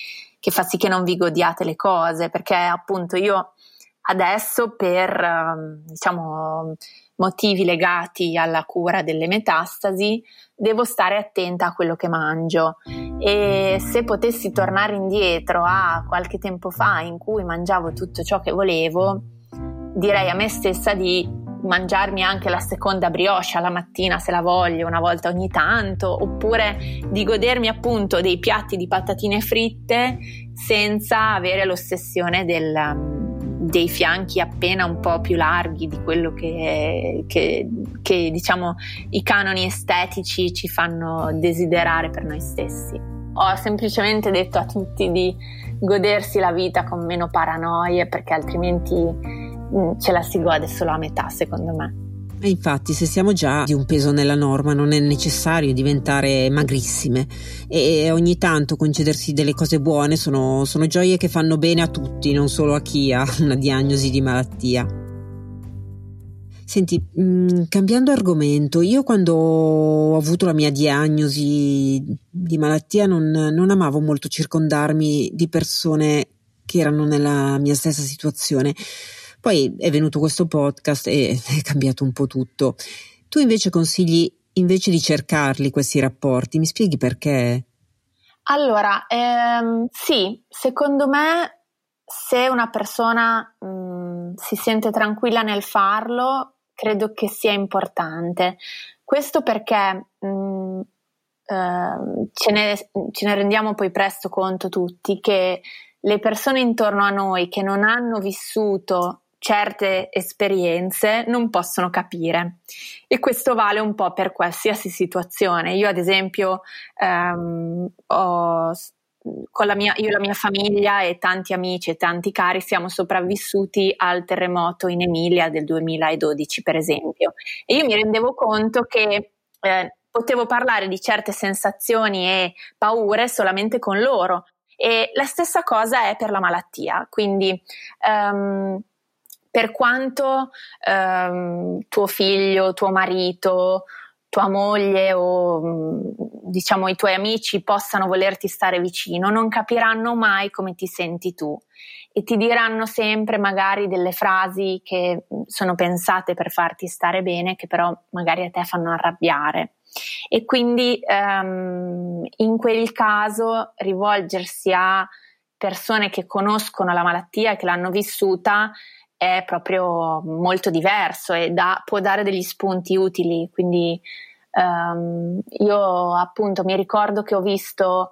[0.45, 3.53] che fa sì che non vi godiate le cose, perché appunto io
[4.01, 6.75] adesso per ehm, diciamo
[7.15, 10.21] motivi legati alla cura delle metastasi,
[10.53, 12.75] devo stare attenta a quello che mangio.
[13.17, 18.51] E se potessi tornare indietro a qualche tempo fa in cui mangiavo tutto ciò che
[18.51, 19.23] volevo,
[19.95, 21.27] direi a me stessa di
[21.65, 26.77] mangiarmi anche la seconda brioche alla mattina se la voglio una volta ogni tanto oppure
[27.09, 30.17] di godermi appunto dei piatti di patatine fritte
[30.53, 33.23] senza avere l'ossessione del
[33.65, 37.67] dei fianchi appena un po' più larghi di quello che, che,
[38.01, 38.75] che diciamo
[39.09, 42.95] i canoni estetici ci fanno desiderare per noi stessi.
[43.37, 45.35] Ho semplicemente detto a tutti di
[45.79, 48.93] godersi la vita con meno paranoie perché altrimenti
[49.99, 52.03] ce la si gode solo a metà secondo me.
[52.39, 57.25] E infatti, se siamo già di un peso nella norma, non è necessario diventare magrissime
[57.67, 62.33] e ogni tanto concedersi delle cose buone sono, sono gioie che fanno bene a tutti,
[62.33, 64.85] non solo a chi ha una diagnosi di malattia.
[66.67, 73.29] Senti, mh, mm, cambiando argomento, io quando ho avuto la mia diagnosi di malattia non,
[73.29, 76.27] non amavo molto circondarmi di persone
[76.65, 78.73] che erano nella mia stessa situazione
[79.45, 82.75] poi è venuto questo podcast e è cambiato un po' tutto.
[83.29, 87.63] Tu invece consigli, invece di cercarli questi rapporti, mi spieghi perché?
[88.45, 91.65] Allora, ehm, sì, secondo me
[92.03, 98.57] se una persona mh, mm, si sente tranquilla nel farlo, credo che sia importante.
[99.03, 100.81] Questo perché mh, mm,
[101.45, 105.61] eh, ce, ne, ce ne rendiamo poi presto conto tutti che
[105.99, 112.61] le persone intorno a noi che non hanno vissuto certe esperienze non possono capire.
[113.05, 115.75] E questo vale un po' per qualsiasi situazione.
[115.75, 116.61] Io ad esempio
[116.99, 118.71] ehm, ho,
[119.51, 123.93] con la mia, io, la mia famiglia e tanti amici e tanti cari siamo sopravvissuti
[123.95, 127.33] al terremoto in Emilia del 2012 per esempio.
[127.67, 133.77] E io mi rendevo conto che eh, potevo parlare di certe sensazioni e paure solamente
[133.77, 134.45] con loro.
[134.75, 137.61] E la stessa cosa è per la malattia, quindi
[138.09, 138.81] um,
[139.55, 140.49] per quanto
[140.85, 143.85] ehm, tuo figlio, tuo marito,
[144.27, 145.99] tua moglie o mm,
[146.43, 151.57] diciamo i tuoi amici possano volerti stare vicino, non capiranno mai come ti senti tu
[152.11, 157.55] e ti diranno sempre magari delle frasi che mm, sono pensate per farti stare bene,
[157.55, 159.75] che però magari a te fanno arrabbiare.
[160.27, 165.07] E quindi um, in quel caso rivolgersi a
[165.55, 168.73] persone che conoscono la malattia e che l'hanno vissuta
[169.17, 173.49] è proprio molto diverso e da, può dare degli spunti utili.
[173.51, 173.99] Quindi
[174.51, 178.11] um, io appunto mi ricordo che ho visto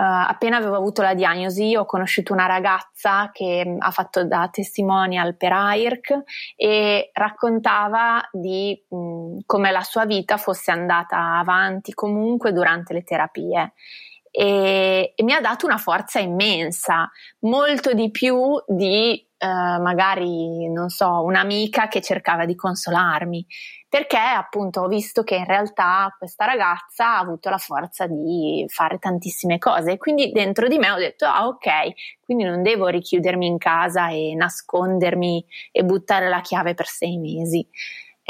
[0.00, 4.48] Uh, appena avevo avuto la diagnosi, ho conosciuto una ragazza che mh, ha fatto da
[4.50, 6.22] testimonial per AIRC
[6.56, 13.74] e raccontava di mh, come la sua vita fosse andata avanti comunque durante le terapie.
[14.30, 17.10] E, e mi ha dato una forza immensa,
[17.40, 23.46] molto di più di eh, magari, non so, un'amica che cercava di consolarmi,
[23.88, 28.98] perché appunto ho visto che in realtà questa ragazza ha avuto la forza di fare
[28.98, 29.92] tantissime cose.
[29.92, 31.68] E quindi dentro di me ho detto, ah ok,
[32.22, 37.66] quindi non devo richiudermi in casa e nascondermi e buttare la chiave per sei mesi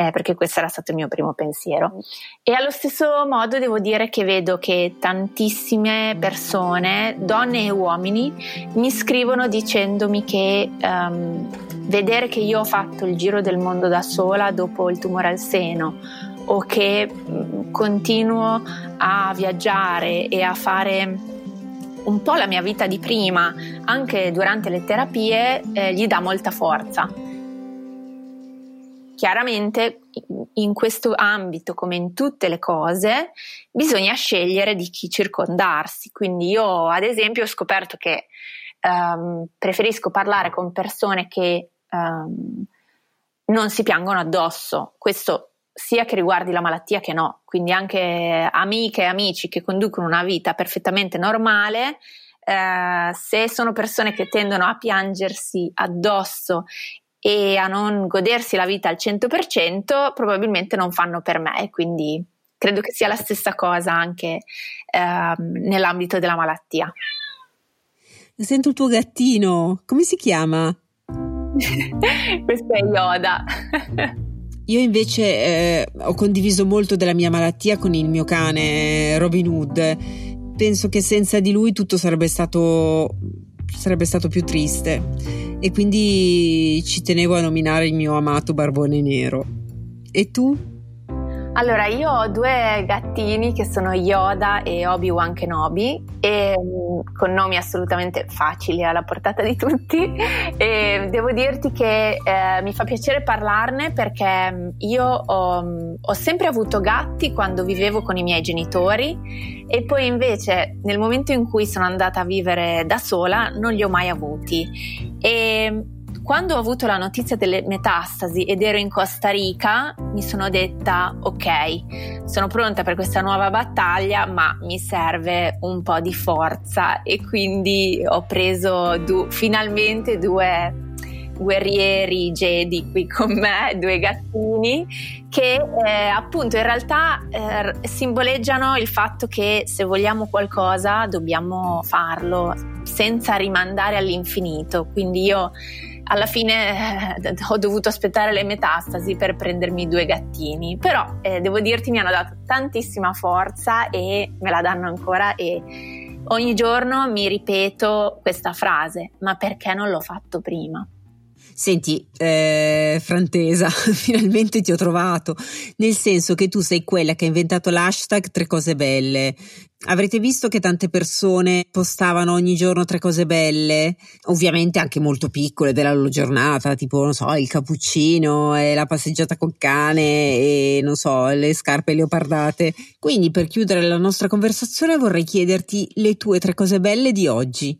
[0.00, 1.98] eh, perché questo era stato il mio primo pensiero.
[2.42, 8.32] E allo stesso modo devo dire che vedo che tantissime persone, donne e uomini,
[8.74, 11.46] mi scrivono dicendomi che um,
[11.88, 15.38] vedere che io ho fatto il giro del mondo da sola dopo il tumore al
[15.38, 15.98] seno
[16.46, 18.62] o che mh, continuo
[18.96, 21.18] a viaggiare e a fare
[22.02, 26.50] un po' la mia vita di prima, anche durante le terapie, eh, gli dà molta
[26.50, 27.28] forza
[29.20, 30.00] chiaramente
[30.54, 33.32] in questo ambito, come in tutte le cose,
[33.70, 36.10] bisogna scegliere di chi circondarsi.
[36.10, 38.28] Quindi io, ad esempio, ho scoperto che
[38.80, 42.64] um, preferisco parlare con persone che um,
[43.44, 44.94] non si piangono addosso.
[44.96, 47.42] Questo sia che riguardi la malattia che no.
[47.44, 51.98] Quindi anche amiche e amici che conducono una vita perfettamente normale
[52.40, 56.64] eh, se sono persone che tendono a piangersi addosso
[57.20, 61.68] e a non godersi la vita al 100%, probabilmente non fanno per me.
[61.70, 62.24] Quindi
[62.56, 64.38] credo che sia la stessa cosa anche
[64.90, 66.92] eh, nell'ambito della malattia.
[68.36, 70.74] Sento il tuo gattino, come si chiama?
[71.06, 73.44] Questo è Yoda.
[74.64, 80.28] Io invece eh, ho condiviso molto della mia malattia con il mio cane Robin Hood
[80.60, 83.16] penso che senza di lui tutto sarebbe stato,
[83.76, 85.02] sarebbe stato più triste
[85.60, 89.44] e quindi ci tenevo a nominare il mio amato Barbone Nero.
[90.10, 90.69] E tu?
[91.52, 97.56] Allora, io ho due gattini che sono Yoda e Obi-Wan Kenobi, e, mm, con nomi
[97.56, 100.14] assolutamente facili alla portata di tutti.
[100.56, 106.12] E devo dirti che eh, mi fa piacere parlarne perché mm, io ho, mm, ho,
[106.12, 111.48] sempre avuto gatti quando vivevo con i miei genitori e poi invece nel momento in
[111.48, 115.18] cui sono andata a vivere da sola non li ho mai avuti.
[115.20, 115.84] E
[116.30, 121.12] quando ho avuto la notizia delle metastasi ed ero in Costa Rica, mi sono detta
[121.20, 127.20] ok, sono pronta per questa nuova battaglia, ma mi serve un po' di forza e
[127.20, 130.72] quindi ho preso du- finalmente due
[131.36, 134.86] guerrieri Jedi qui con me, due gattini,
[135.28, 142.54] che eh, appunto in realtà eh, simboleggiano il fatto che se vogliamo qualcosa dobbiamo farlo
[142.84, 144.86] senza rimandare all'infinito.
[144.92, 145.50] Quindi io
[146.10, 151.60] alla fine eh, ho dovuto aspettare le metastasi per prendermi due gattini, però eh, devo
[151.60, 157.28] dirti mi hanno dato tantissima forza e me la danno ancora e ogni giorno mi
[157.28, 160.86] ripeto questa frase, ma perché non l'ho fatto prima?
[161.60, 165.36] Senti, eh, Frantesa, finalmente ti ho trovato,
[165.76, 169.34] nel senso che tu sei quella che ha inventato l'hashtag tre cose belle.
[169.88, 173.96] Avrete visto che tante persone postavano ogni giorno tre cose belle,
[174.28, 179.36] ovviamente anche molto piccole della loro giornata, tipo, non so, il cappuccino e la passeggiata
[179.36, 180.00] col cane
[180.38, 182.72] e, non so, le scarpe leopardate.
[182.98, 187.78] Quindi, per chiudere la nostra conversazione, vorrei chiederti le tue tre cose belle di oggi.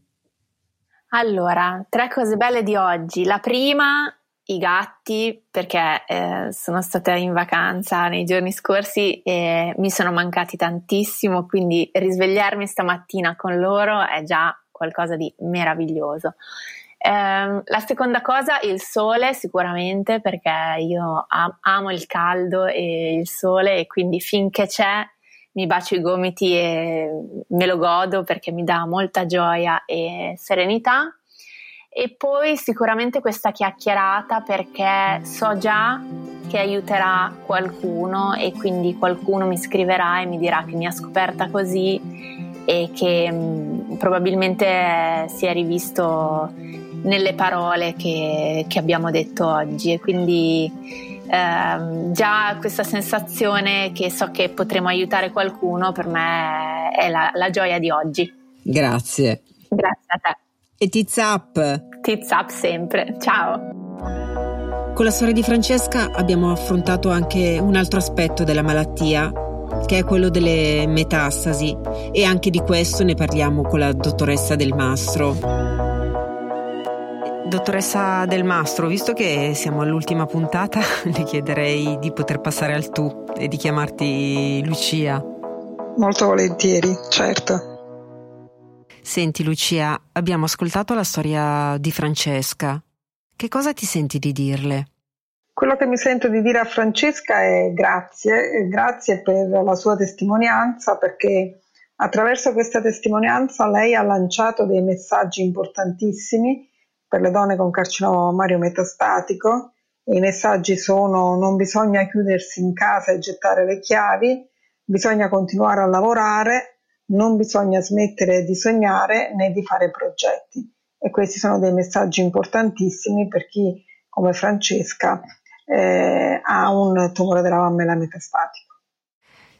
[1.12, 3.24] Allora, tre cose belle di oggi.
[3.24, 4.12] La prima,
[4.44, 10.56] i gatti, perché eh, sono stata in vacanza nei giorni scorsi e mi sono mancati
[10.56, 16.34] tantissimo, quindi risvegliarmi stamattina con loro è già qualcosa di meraviglioso.
[16.96, 17.11] Eh,
[17.64, 23.78] la seconda cosa, il sole sicuramente, perché io am- amo il caldo e il sole
[23.78, 25.04] e quindi finché c'è
[25.61, 27.11] mi bacio i gomiti e
[27.48, 31.14] me lo godo perché mi dà molta gioia e serenità.
[31.92, 36.00] E poi sicuramente questa chiacchierata perché so già
[36.48, 41.50] che aiuterà qualcuno e quindi qualcuno mi scriverà e mi dirà che mi ha scoperta
[41.50, 42.00] così
[42.64, 46.52] e che mh, probabilmente si è rivisto
[47.02, 54.31] nelle parole che, che abbiamo detto oggi e quindi eh, già questa sensazione che so
[54.33, 58.33] che potremo aiutare qualcuno per me è la, la gioia di oggi.
[58.62, 59.43] Grazie.
[59.68, 60.37] Grazie a te.
[60.76, 62.01] E Tiz Up.
[62.01, 63.16] Tiz Up sempre.
[63.20, 63.78] Ciao.
[64.93, 69.33] Con la storia di Francesca abbiamo affrontato anche un altro aspetto della malattia,
[69.87, 71.76] che è quello delle metastasi,
[72.12, 75.89] e anche di questo ne parliamo con la dottoressa Del Mastro.
[77.51, 83.24] Dottoressa Del Mastro, visto che siamo all'ultima puntata, le chiederei di poter passare al tu
[83.36, 85.20] e di chiamarti Lucia.
[85.96, 88.78] Molto volentieri, certo.
[89.03, 92.80] Senti Lucia, abbiamo ascoltato la storia di Francesca.
[93.34, 94.86] Che cosa ti senti di dirle?
[95.53, 100.96] Quello che mi sento di dire a Francesca è grazie, grazie per la sua testimonianza
[100.98, 101.62] perché
[101.96, 106.68] attraverso questa testimonianza lei ha lanciato dei messaggi importantissimi
[107.11, 109.72] per le donne con carcinoma mammario metastatico
[110.12, 114.44] i messaggi sono non bisogna chiudersi in casa e gettare le chiavi,
[114.82, 116.80] bisogna continuare a lavorare,
[117.11, 120.68] non bisogna smettere di sognare né di fare progetti.
[120.98, 125.20] E questi sono dei messaggi importantissimi per chi, come Francesca,
[125.64, 128.78] eh, ha un tumore della mammella metastatico.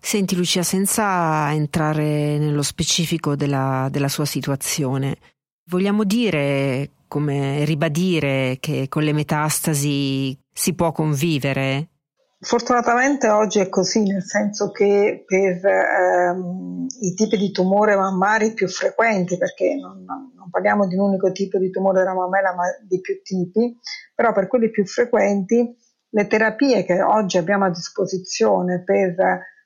[0.01, 5.17] Senti Lucia, senza entrare nello specifico della, della sua situazione,
[5.65, 11.89] Vogliamo dire, come ribadire, che con le metastasi si può convivere?
[12.43, 18.67] Fortunatamente oggi è così, nel senso che per ehm, i tipi di tumore mammari più
[18.67, 22.99] frequenti, perché non, non, parliamo di un unico tipo di tumore della mammella, ma di
[23.01, 23.77] più tipi,
[24.15, 25.77] però per quelli più frequenti
[26.09, 29.15] le terapie che oggi abbiamo a disposizione per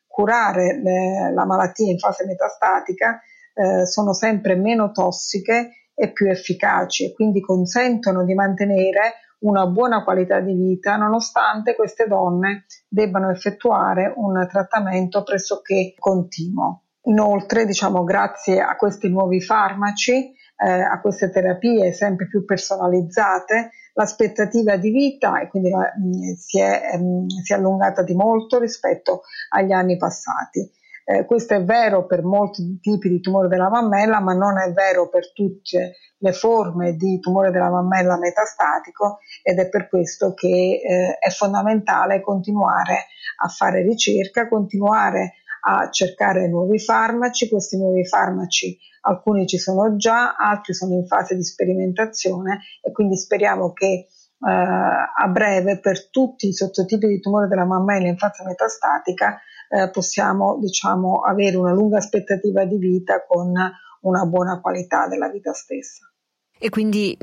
[0.07, 3.21] curare le, la malattia in fase metastatica
[3.55, 9.15] eh, sono sempre meno tossiche e più efficaci e quindi consentono di mantenere
[9.45, 16.85] una buona qualità di vita nonostante queste donne debbano effettuare un trattamento pressoché continuo.
[17.07, 24.77] Inoltre, diciamo, grazie a questi nuovi farmaci, eh, a queste terapie sempre più personalizzate, l'aspettativa
[24.77, 28.15] di vita e quindi la, mh, mm, si, è, mh, mm, si è allungata di
[28.15, 30.71] molto rispetto agli anni passati.
[31.07, 35.09] Eh, questo è vero per molti tipi di tumore della mammella, ma non è vero
[35.11, 41.19] per tutte le forme di tumore della mammella metastatico ed è per questo che eh,
[41.19, 43.07] è fondamentale continuare
[43.43, 45.35] a fare ricerca, continuare
[45.67, 51.35] a cercare nuovi farmaci, questi nuovi farmaci alcuni ci sono già, altri sono in fase
[51.35, 57.47] di sperimentazione e quindi speriamo che Uh, a breve per tutti i sottotipi di tumore
[57.47, 59.41] della mammella in fase metastatica
[59.75, 63.53] uh, possiamo diciamo, avere una lunga aspettativa di vita con
[64.01, 66.09] una buona qualità della vita stessa.
[66.57, 67.16] E quindi,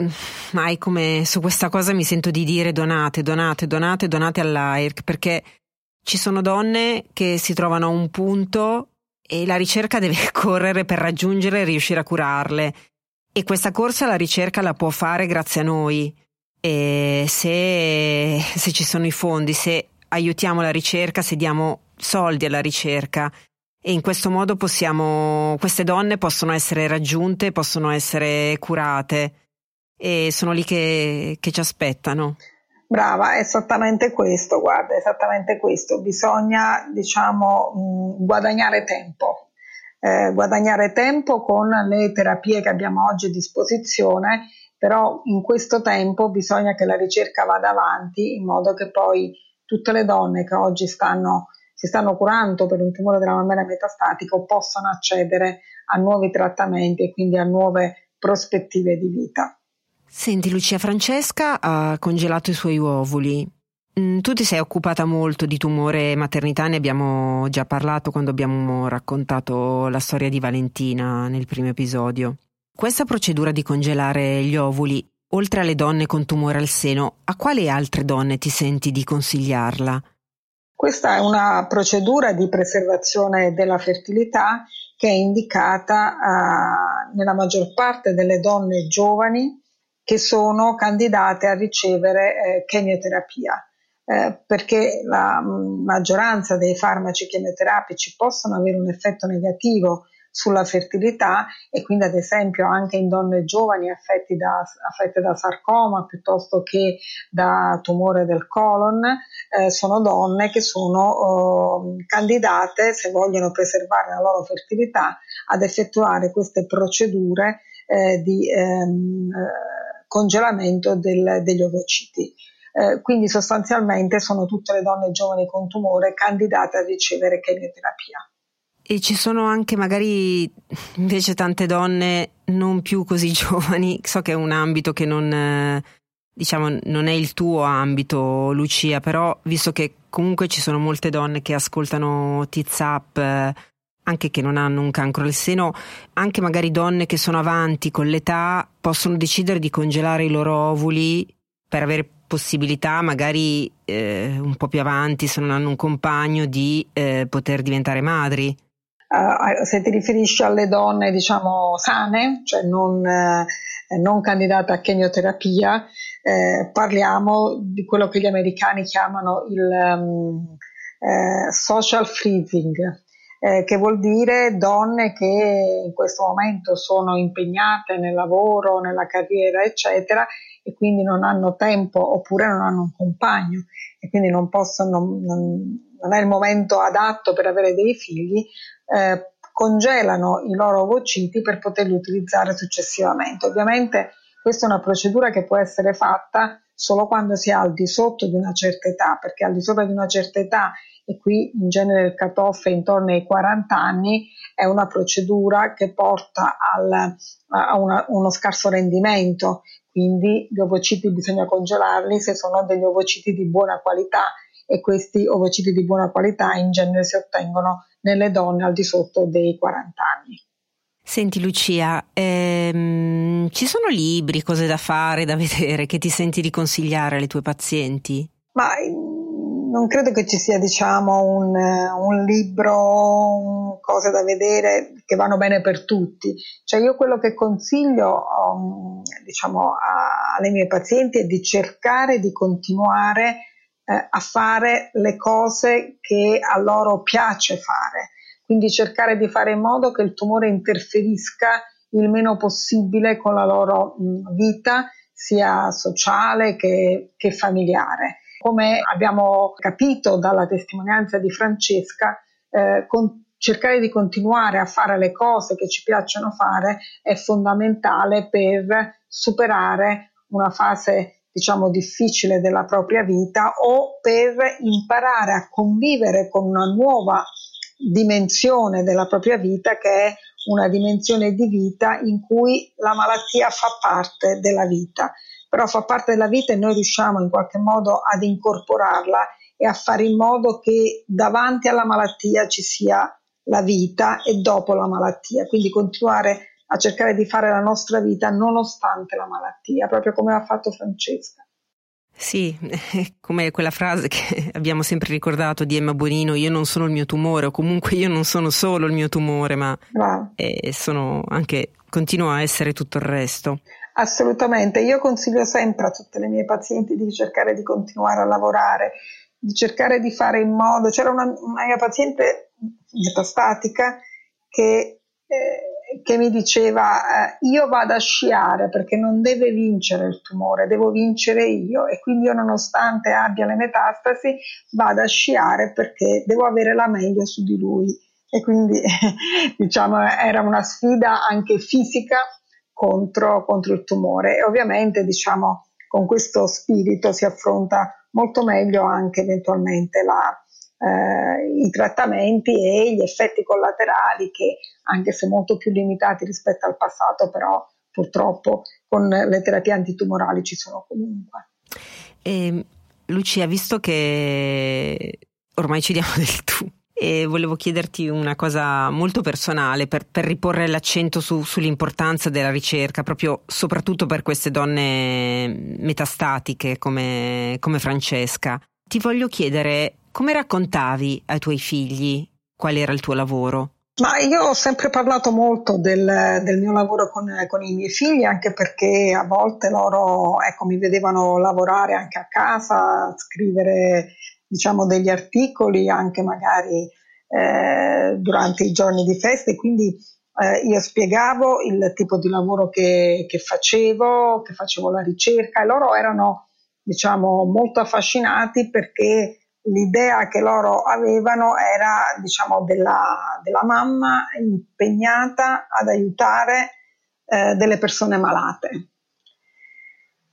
[0.52, 5.43] mai come su questa cosa mi sento di dire donate, donate, donate, donate all'AIRC perché
[6.04, 8.89] ci sono donne che si trovano a un punto
[9.22, 12.74] e la ricerca deve correre per raggiungere e riuscire a curarle.
[13.34, 16.14] E questa corsa la ricerca la può fare grazie a noi.
[16.60, 22.62] E se, se ci sono i fondi, se aiutiamo la ricerca, se diamo soldi alla
[22.62, 23.32] ricerca,
[23.84, 29.34] e in questo modo possiamo, queste donne possono essere raggiunte, possono essere curate
[29.97, 32.36] e sono lì che, che ci aspettano.
[32.88, 36.02] Brava, è esattamente questo, guarda, esattamente questo.
[36.02, 37.72] Bisogna, diciamo,
[38.20, 39.52] guadagnare tempo.
[39.99, 46.30] Eh, guadagnare tempo con le terapie che abbiamo oggi a disposizione, però in questo tempo
[46.30, 49.32] bisogna che la ricerca vada avanti in modo che poi
[49.64, 51.47] tutte le donne che oggi stanno
[51.82, 57.12] si stanno curando per un tumore della mammella metastatico possano accedere a nuovi trattamenti e
[57.12, 59.60] quindi a nuove prospettive di vita.
[60.06, 63.50] Senti, Lucia Francesca ha congelato i suoi ovuli.
[64.00, 68.88] Mm, tu ti sei occupata molto di tumore maternità, ne abbiamo già parlato quando abbiamo
[68.88, 72.36] raccontato la storia di Valentina nel primo episodio.
[72.76, 77.72] Questa procedura di congelare gli ovuli, oltre alle donne con tumore al seno, a quali
[77.72, 80.04] altre donne ti senti di consigliarla?
[80.82, 84.66] Questa è una procedura di preservazione della fertilità
[84.98, 89.62] che è indicata uh, nella maggior parte delle donne giovani
[90.04, 93.64] che sono candidate a ricevere eh, chemioterapia.
[94.04, 101.48] Eh, perché la mh, maggioranza dei farmaci chemioterapici possono avere un effetto negativo sulla fertilità
[101.70, 107.00] e quindi ad esempio anche in donne giovani affette da, affette da sarcoma piuttosto che
[107.30, 109.02] da tumore del colon,
[109.50, 116.32] eh, sono donne che sono eh, candidate, se vogliono preservare la loro fertilità, ad effettuare
[116.32, 122.34] queste procedure eh, di ehm, eh, congelamento del, degli ovociti.
[122.74, 128.32] Eh, quindi sostanzialmente sono tutte le donne giovani con tumore candidate a ricevere chemioterapia.
[128.84, 130.52] E ci sono anche magari
[130.96, 135.82] invece tante donne non più così giovani, so che è un ambito che non,
[136.34, 141.42] diciamo, non è il tuo ambito, Lucia, però visto che comunque ci sono molte donne
[141.42, 143.54] che ascoltano Tizap,
[144.04, 145.74] anche che non hanno un cancro al seno,
[146.14, 151.26] anche magari donne che sono avanti con l'età possono decidere di congelare i loro ovuli
[151.68, 156.86] per avere possibilità magari eh, un po' più avanti, se non hanno un compagno, di
[156.94, 158.56] eh, poter diventare madri
[159.12, 163.45] uh, se ti riferisci alle donne diciamo sane, cioè non, eh,
[163.99, 165.86] non candidate a chemioterapia,
[166.24, 170.57] eh, parliamo di quello che gli americani chiamano il um,
[170.99, 172.78] eh, social freezing,
[173.39, 179.64] eh, che vuol dire donne che in questo momento sono impegnate nel lavoro, nella carriera,
[179.64, 180.26] eccetera,
[180.64, 183.66] e quindi non hanno tempo oppure non hanno un compagno
[183.99, 188.45] e quindi non possono, non, non è il momento adatto per avere dei figli,
[188.86, 193.45] eh, congelano i loro ovociti per poterli utilizzare successivamente.
[193.45, 197.86] Ovviamente questa è una procedura che può essere fatta solo quando si è al di
[197.86, 200.72] sotto di una certa età, perché al di sopra di una certa età
[201.06, 205.93] e qui in genere il cut-off è intorno ai 40 anni, è una procedura che
[205.93, 207.16] porta al,
[207.49, 213.47] a una, uno scarso rendimento, quindi gli ovociti bisogna congelarli se sono degli ovociti di
[213.49, 214.34] buona qualità
[214.72, 219.26] e questi ovociti di buona qualità in genere si ottengono nelle donne al di sotto
[219.26, 220.42] dei 40 anni.
[221.04, 226.50] Senti Lucia, ehm, ci sono libri, cose da fare, da vedere che ti senti di
[226.50, 228.26] consigliare alle tue pazienti?
[228.54, 235.18] Ma mm, non credo che ci sia, diciamo, un, un libro, cose da vedere che
[235.18, 236.34] vanno bene per tutti.
[236.64, 242.32] Cioè io quello che consiglio, um, diciamo, a, alle mie pazienti è di cercare di
[242.32, 243.51] continuare
[243.92, 248.12] eh, a fare le cose che a loro piace fare
[248.52, 253.46] quindi cercare di fare in modo che il tumore interferisca il meno possibile con la
[253.46, 258.18] loro mh, vita, sia sociale che, che familiare.
[258.39, 262.20] Come abbiamo capito dalla testimonianza di Francesca,
[262.50, 268.28] eh, con, cercare di continuare a fare le cose che ci piacciono fare è fondamentale
[268.30, 276.46] per superare una fase diciamo difficile della propria vita o per imparare a convivere con
[276.46, 277.24] una nuova
[277.78, 280.16] dimensione della propria vita che è
[280.50, 285.14] una dimensione di vita in cui la malattia fa parte della vita,
[285.50, 289.74] però fa parte della vita e noi riusciamo in qualche modo ad incorporarla e a
[289.74, 293.16] fare in modo che davanti alla malattia ci sia
[293.46, 298.30] la vita e dopo la malattia, quindi continuare a cercare di fare la nostra vita
[298.30, 301.46] nonostante la malattia, proprio come ha fatto Francesca.
[302.16, 302.58] Sì,
[303.20, 307.06] come quella frase che abbiamo sempre ricordato di Emma Bonino, io non sono il mio
[307.06, 310.32] tumore, o comunque io non sono solo il mio tumore, ma wow.
[310.72, 313.60] sono anche, continuo a essere tutto il resto.
[313.94, 318.94] Assolutamente, io consiglio sempre a tutte le mie pazienti di cercare di continuare a lavorare,
[319.38, 322.52] di cercare di fare in modo, c'era una, una mia paziente
[322.94, 324.00] metastatica
[324.48, 325.71] che eh,
[326.04, 330.92] che mi diceva eh, io vado a sciare perché non deve vincere il tumore, devo
[330.92, 334.38] vincere io e quindi io nonostante abbia le metastasi
[334.72, 337.94] vado a sciare perché devo avere la meglio su di lui
[338.30, 338.82] e quindi
[339.58, 342.18] diciamo era una sfida anche fisica
[342.82, 344.38] contro, contro il tumore.
[344.38, 350.34] E ovviamente diciamo con questo spirito si affronta molto meglio anche eventualmente la,
[350.80, 354.58] eh, i trattamenti e gli effetti collaterali che
[354.92, 360.56] anche se molto più limitati rispetto al passato, però purtroppo con le terapie antitumorali ci
[360.56, 361.50] sono comunque.
[362.22, 362.66] E, ehm,
[363.08, 365.20] Lucia, visto che
[365.56, 370.68] ormai ci diamo del tu, e volevo chiederti una cosa molto personale per, per riporre
[370.68, 375.48] l'accento su, sull'importanza della ricerca, proprio soprattutto per queste donne
[375.80, 378.62] metastatiche come, come Francesca.
[378.88, 383.72] Ti voglio chiedere come raccontavi ai tuoi figli qual era il tuo lavoro?
[384.02, 388.24] Ma io ho sempre parlato molto del, del mio lavoro con, con, i miei figli,
[388.24, 394.16] anche perché a volte loro ecco, mi vedevano lavorare anche a casa, scrivere
[394.47, 396.89] diciamo, degli articoli, anche magari
[397.28, 399.95] eh, durante i giorni di feste, quindi
[400.36, 405.66] eh, io spiegavo il tipo di lavoro che, che, facevo, che facevo la ricerca e
[405.68, 406.47] loro erano
[406.82, 415.88] diciamo, molto affascinati perché l'idea che loro avevano era diciamo della, della mamma impegnata ad
[415.88, 416.72] aiutare
[417.26, 418.91] eh, delle persone malate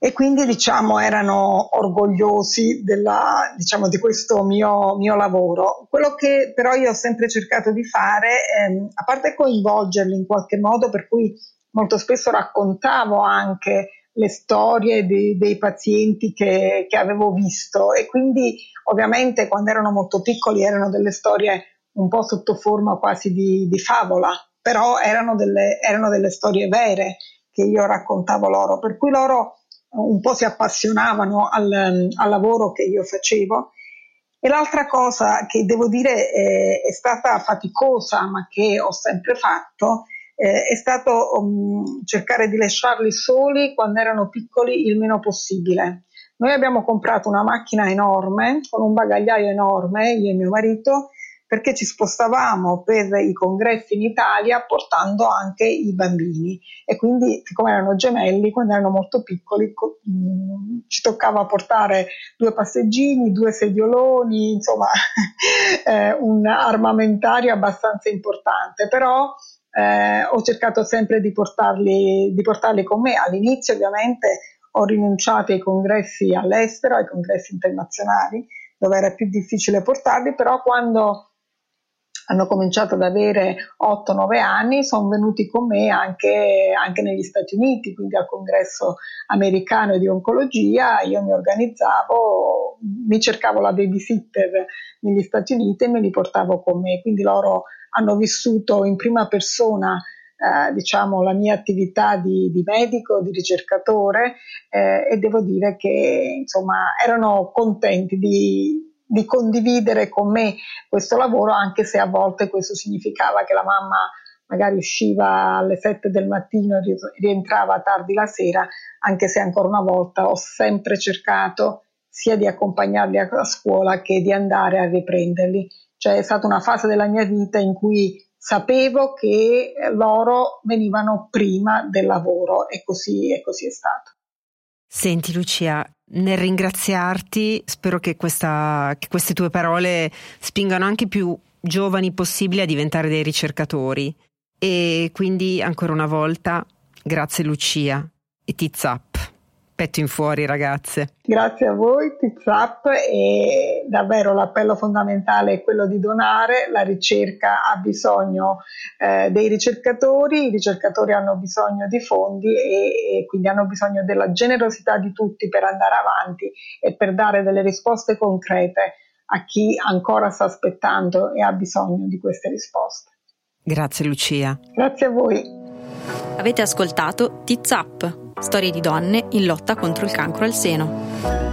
[0.01, 5.87] e quindi diciamo erano orgogliosi della, diciamo, di questo mio, mio, lavoro.
[5.89, 10.57] Quello che però io ho sempre cercato di fare, ehm, a parte coinvolgerli in qualche
[10.57, 11.35] modo, per cui
[11.71, 18.57] molto spesso raccontavo anche le storie di, dei pazienti che, che, avevo visto e quindi
[18.85, 23.79] ovviamente quando erano molto piccoli erano delle storie un po' sotto forma quasi di, di
[23.79, 24.29] favola,
[24.61, 27.17] però erano delle, erano delle storie vere
[27.51, 29.59] che io raccontavo loro, per cui loro
[29.91, 33.71] un po' si appassionavano al, al lavoro che io facevo.
[34.41, 40.05] E l'altra cosa che devo dire è, è stata faticosa, ma che ho sempre fatto,
[40.41, 46.05] eh, è stato um, cercare di lasciarli soli quando erano piccoli il meno possibile.
[46.37, 51.09] Noi abbiamo comprato una macchina enorme, con un bagagliaio enorme, io e mio marito,
[51.45, 57.71] perché ci spostavamo per i congressi in Italia portando anche i bambini e quindi siccome
[57.71, 59.73] erano gemelli quando erano molto piccoli
[60.09, 64.87] mm, ci toccava portare due passeggini, due sedioloni, insomma
[65.85, 69.33] eh, un armamentario abbastanza importante, però
[69.71, 73.13] eh, ho cercato sempre di portarli, di portarli con me.
[73.15, 74.39] All'inizio ovviamente
[74.71, 78.45] ho rinunciato ai congressi all'estero, ai congressi internazionali,
[78.77, 81.29] dove era più difficile portarli, però quando
[82.29, 87.95] hanno cominciato ad avere 8-9 anni, sono venuti con me anche, anche, negli Stati Uniti,
[87.95, 88.97] quindi al congresso
[89.27, 94.65] americano di oncologia, io mi organizzavo, mi cercavo la babysitter
[95.01, 99.27] negli Stati Uniti e me li portavo con me, quindi loro hanno vissuto in prima
[99.27, 100.01] persona
[100.39, 104.35] eh, diciamo, la mia attività di, di medico, di ricercatore
[104.69, 110.55] eh, e devo dire che insomma erano contenti di, di condividere con me
[110.87, 114.09] questo lavoro, anche se a volte questo significava che la mamma
[114.45, 118.67] magari usciva alle 7 del mattino e rientrava tardi la sera,
[118.99, 124.31] anche se ancora una volta ho sempre cercato sia di accompagnarli a scuola che di
[124.31, 125.67] andare a riprenderli.
[125.99, 131.85] Cioè è stata una fase della mia vita in cui sapevo che loro venivano prima
[131.89, 134.13] del lavoro e così, e così è stato.
[134.87, 142.13] Senti Lucia, nel ringraziarti spero che, questa, che queste tue parole spingano anche più giovani
[142.13, 144.15] possibili a diventare dei ricercatori.
[144.57, 146.65] E quindi ancora una volta,
[147.03, 148.09] grazie Lucia
[148.45, 149.08] e Tizap
[149.79, 151.13] petto in fuori ragazze.
[151.23, 157.77] Grazie a voi Tizap e davvero l'appello fondamentale è quello di donare, la ricerca ha
[157.77, 158.57] bisogno
[158.97, 164.33] eh, dei ricercatori, i ricercatori hanno bisogno di fondi e, e quindi hanno bisogno della
[164.33, 166.51] generosità di tutti per andare avanti
[166.81, 168.95] e per dare delle risposte concrete
[169.27, 173.11] a chi ancora sta aspettando e ha bisogno di queste risposte.
[173.63, 174.59] Grazie Lucia.
[174.73, 175.41] Grazie a voi.
[176.35, 181.47] Avete ascoltato Tizap storie di donne in lotta contro il cancro al seno.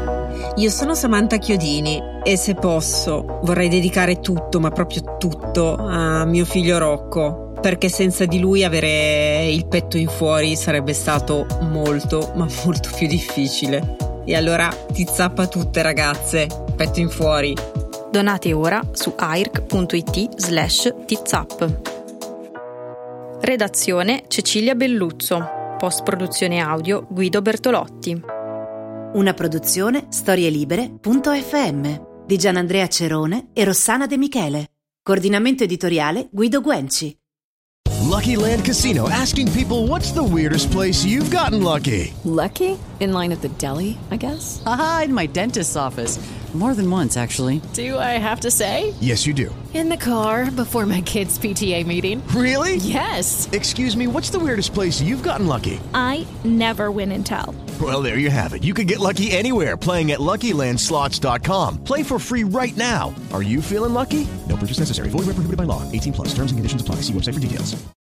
[0.57, 6.45] Io sono Samantha Chiodini e se posso vorrei dedicare tutto, ma proprio tutto, a mio
[6.45, 12.47] figlio Rocco, perché senza di lui avere il petto in fuori sarebbe stato molto, ma
[12.65, 13.97] molto più difficile.
[14.25, 17.55] E allora ti zappa tutte ragazze, petto in fuori.
[18.11, 21.95] Donate ora su airc.it slash tizap.
[23.41, 25.56] Redazione Cecilia Belluzzo.
[25.77, 28.19] Post produzione audio Guido Bertolotti.
[29.13, 34.71] Una produzione storielibere.fm di Gianandrea Cerone e Rossana De Michele.
[35.03, 37.15] Coordinamento editoriale Guido Guenci.
[38.09, 42.11] Lucky Land Casino asking people what's the weirdest place you've gotten lucky?
[42.23, 42.79] Lucky?
[43.01, 44.63] In line at the deli, I guess.
[44.65, 46.19] Aha, in my dentist's office.
[46.57, 47.61] More than once, actually.
[47.75, 48.95] Do I have to say?
[48.99, 49.55] Yes, you do.
[49.75, 52.27] In the car before my kids' PTA meeting.
[52.29, 52.77] Really?
[52.77, 53.47] Yes.
[53.53, 55.79] Excuse me, what's the weirdest place you've gotten lucky?
[55.93, 57.55] I never win and tell.
[57.79, 58.65] Well, there you have it.
[58.65, 61.85] You can get lucky anywhere playing at LuckyLandSlots.com.
[61.85, 63.15] Play for free right now.
[63.35, 64.27] Are you feeling lucky?
[64.49, 65.11] No purchase necessary.
[65.11, 65.83] Void where prohibited by law.
[65.93, 66.29] 18 plus.
[66.29, 67.03] Terms and conditions apply.
[67.03, 67.87] See website for details.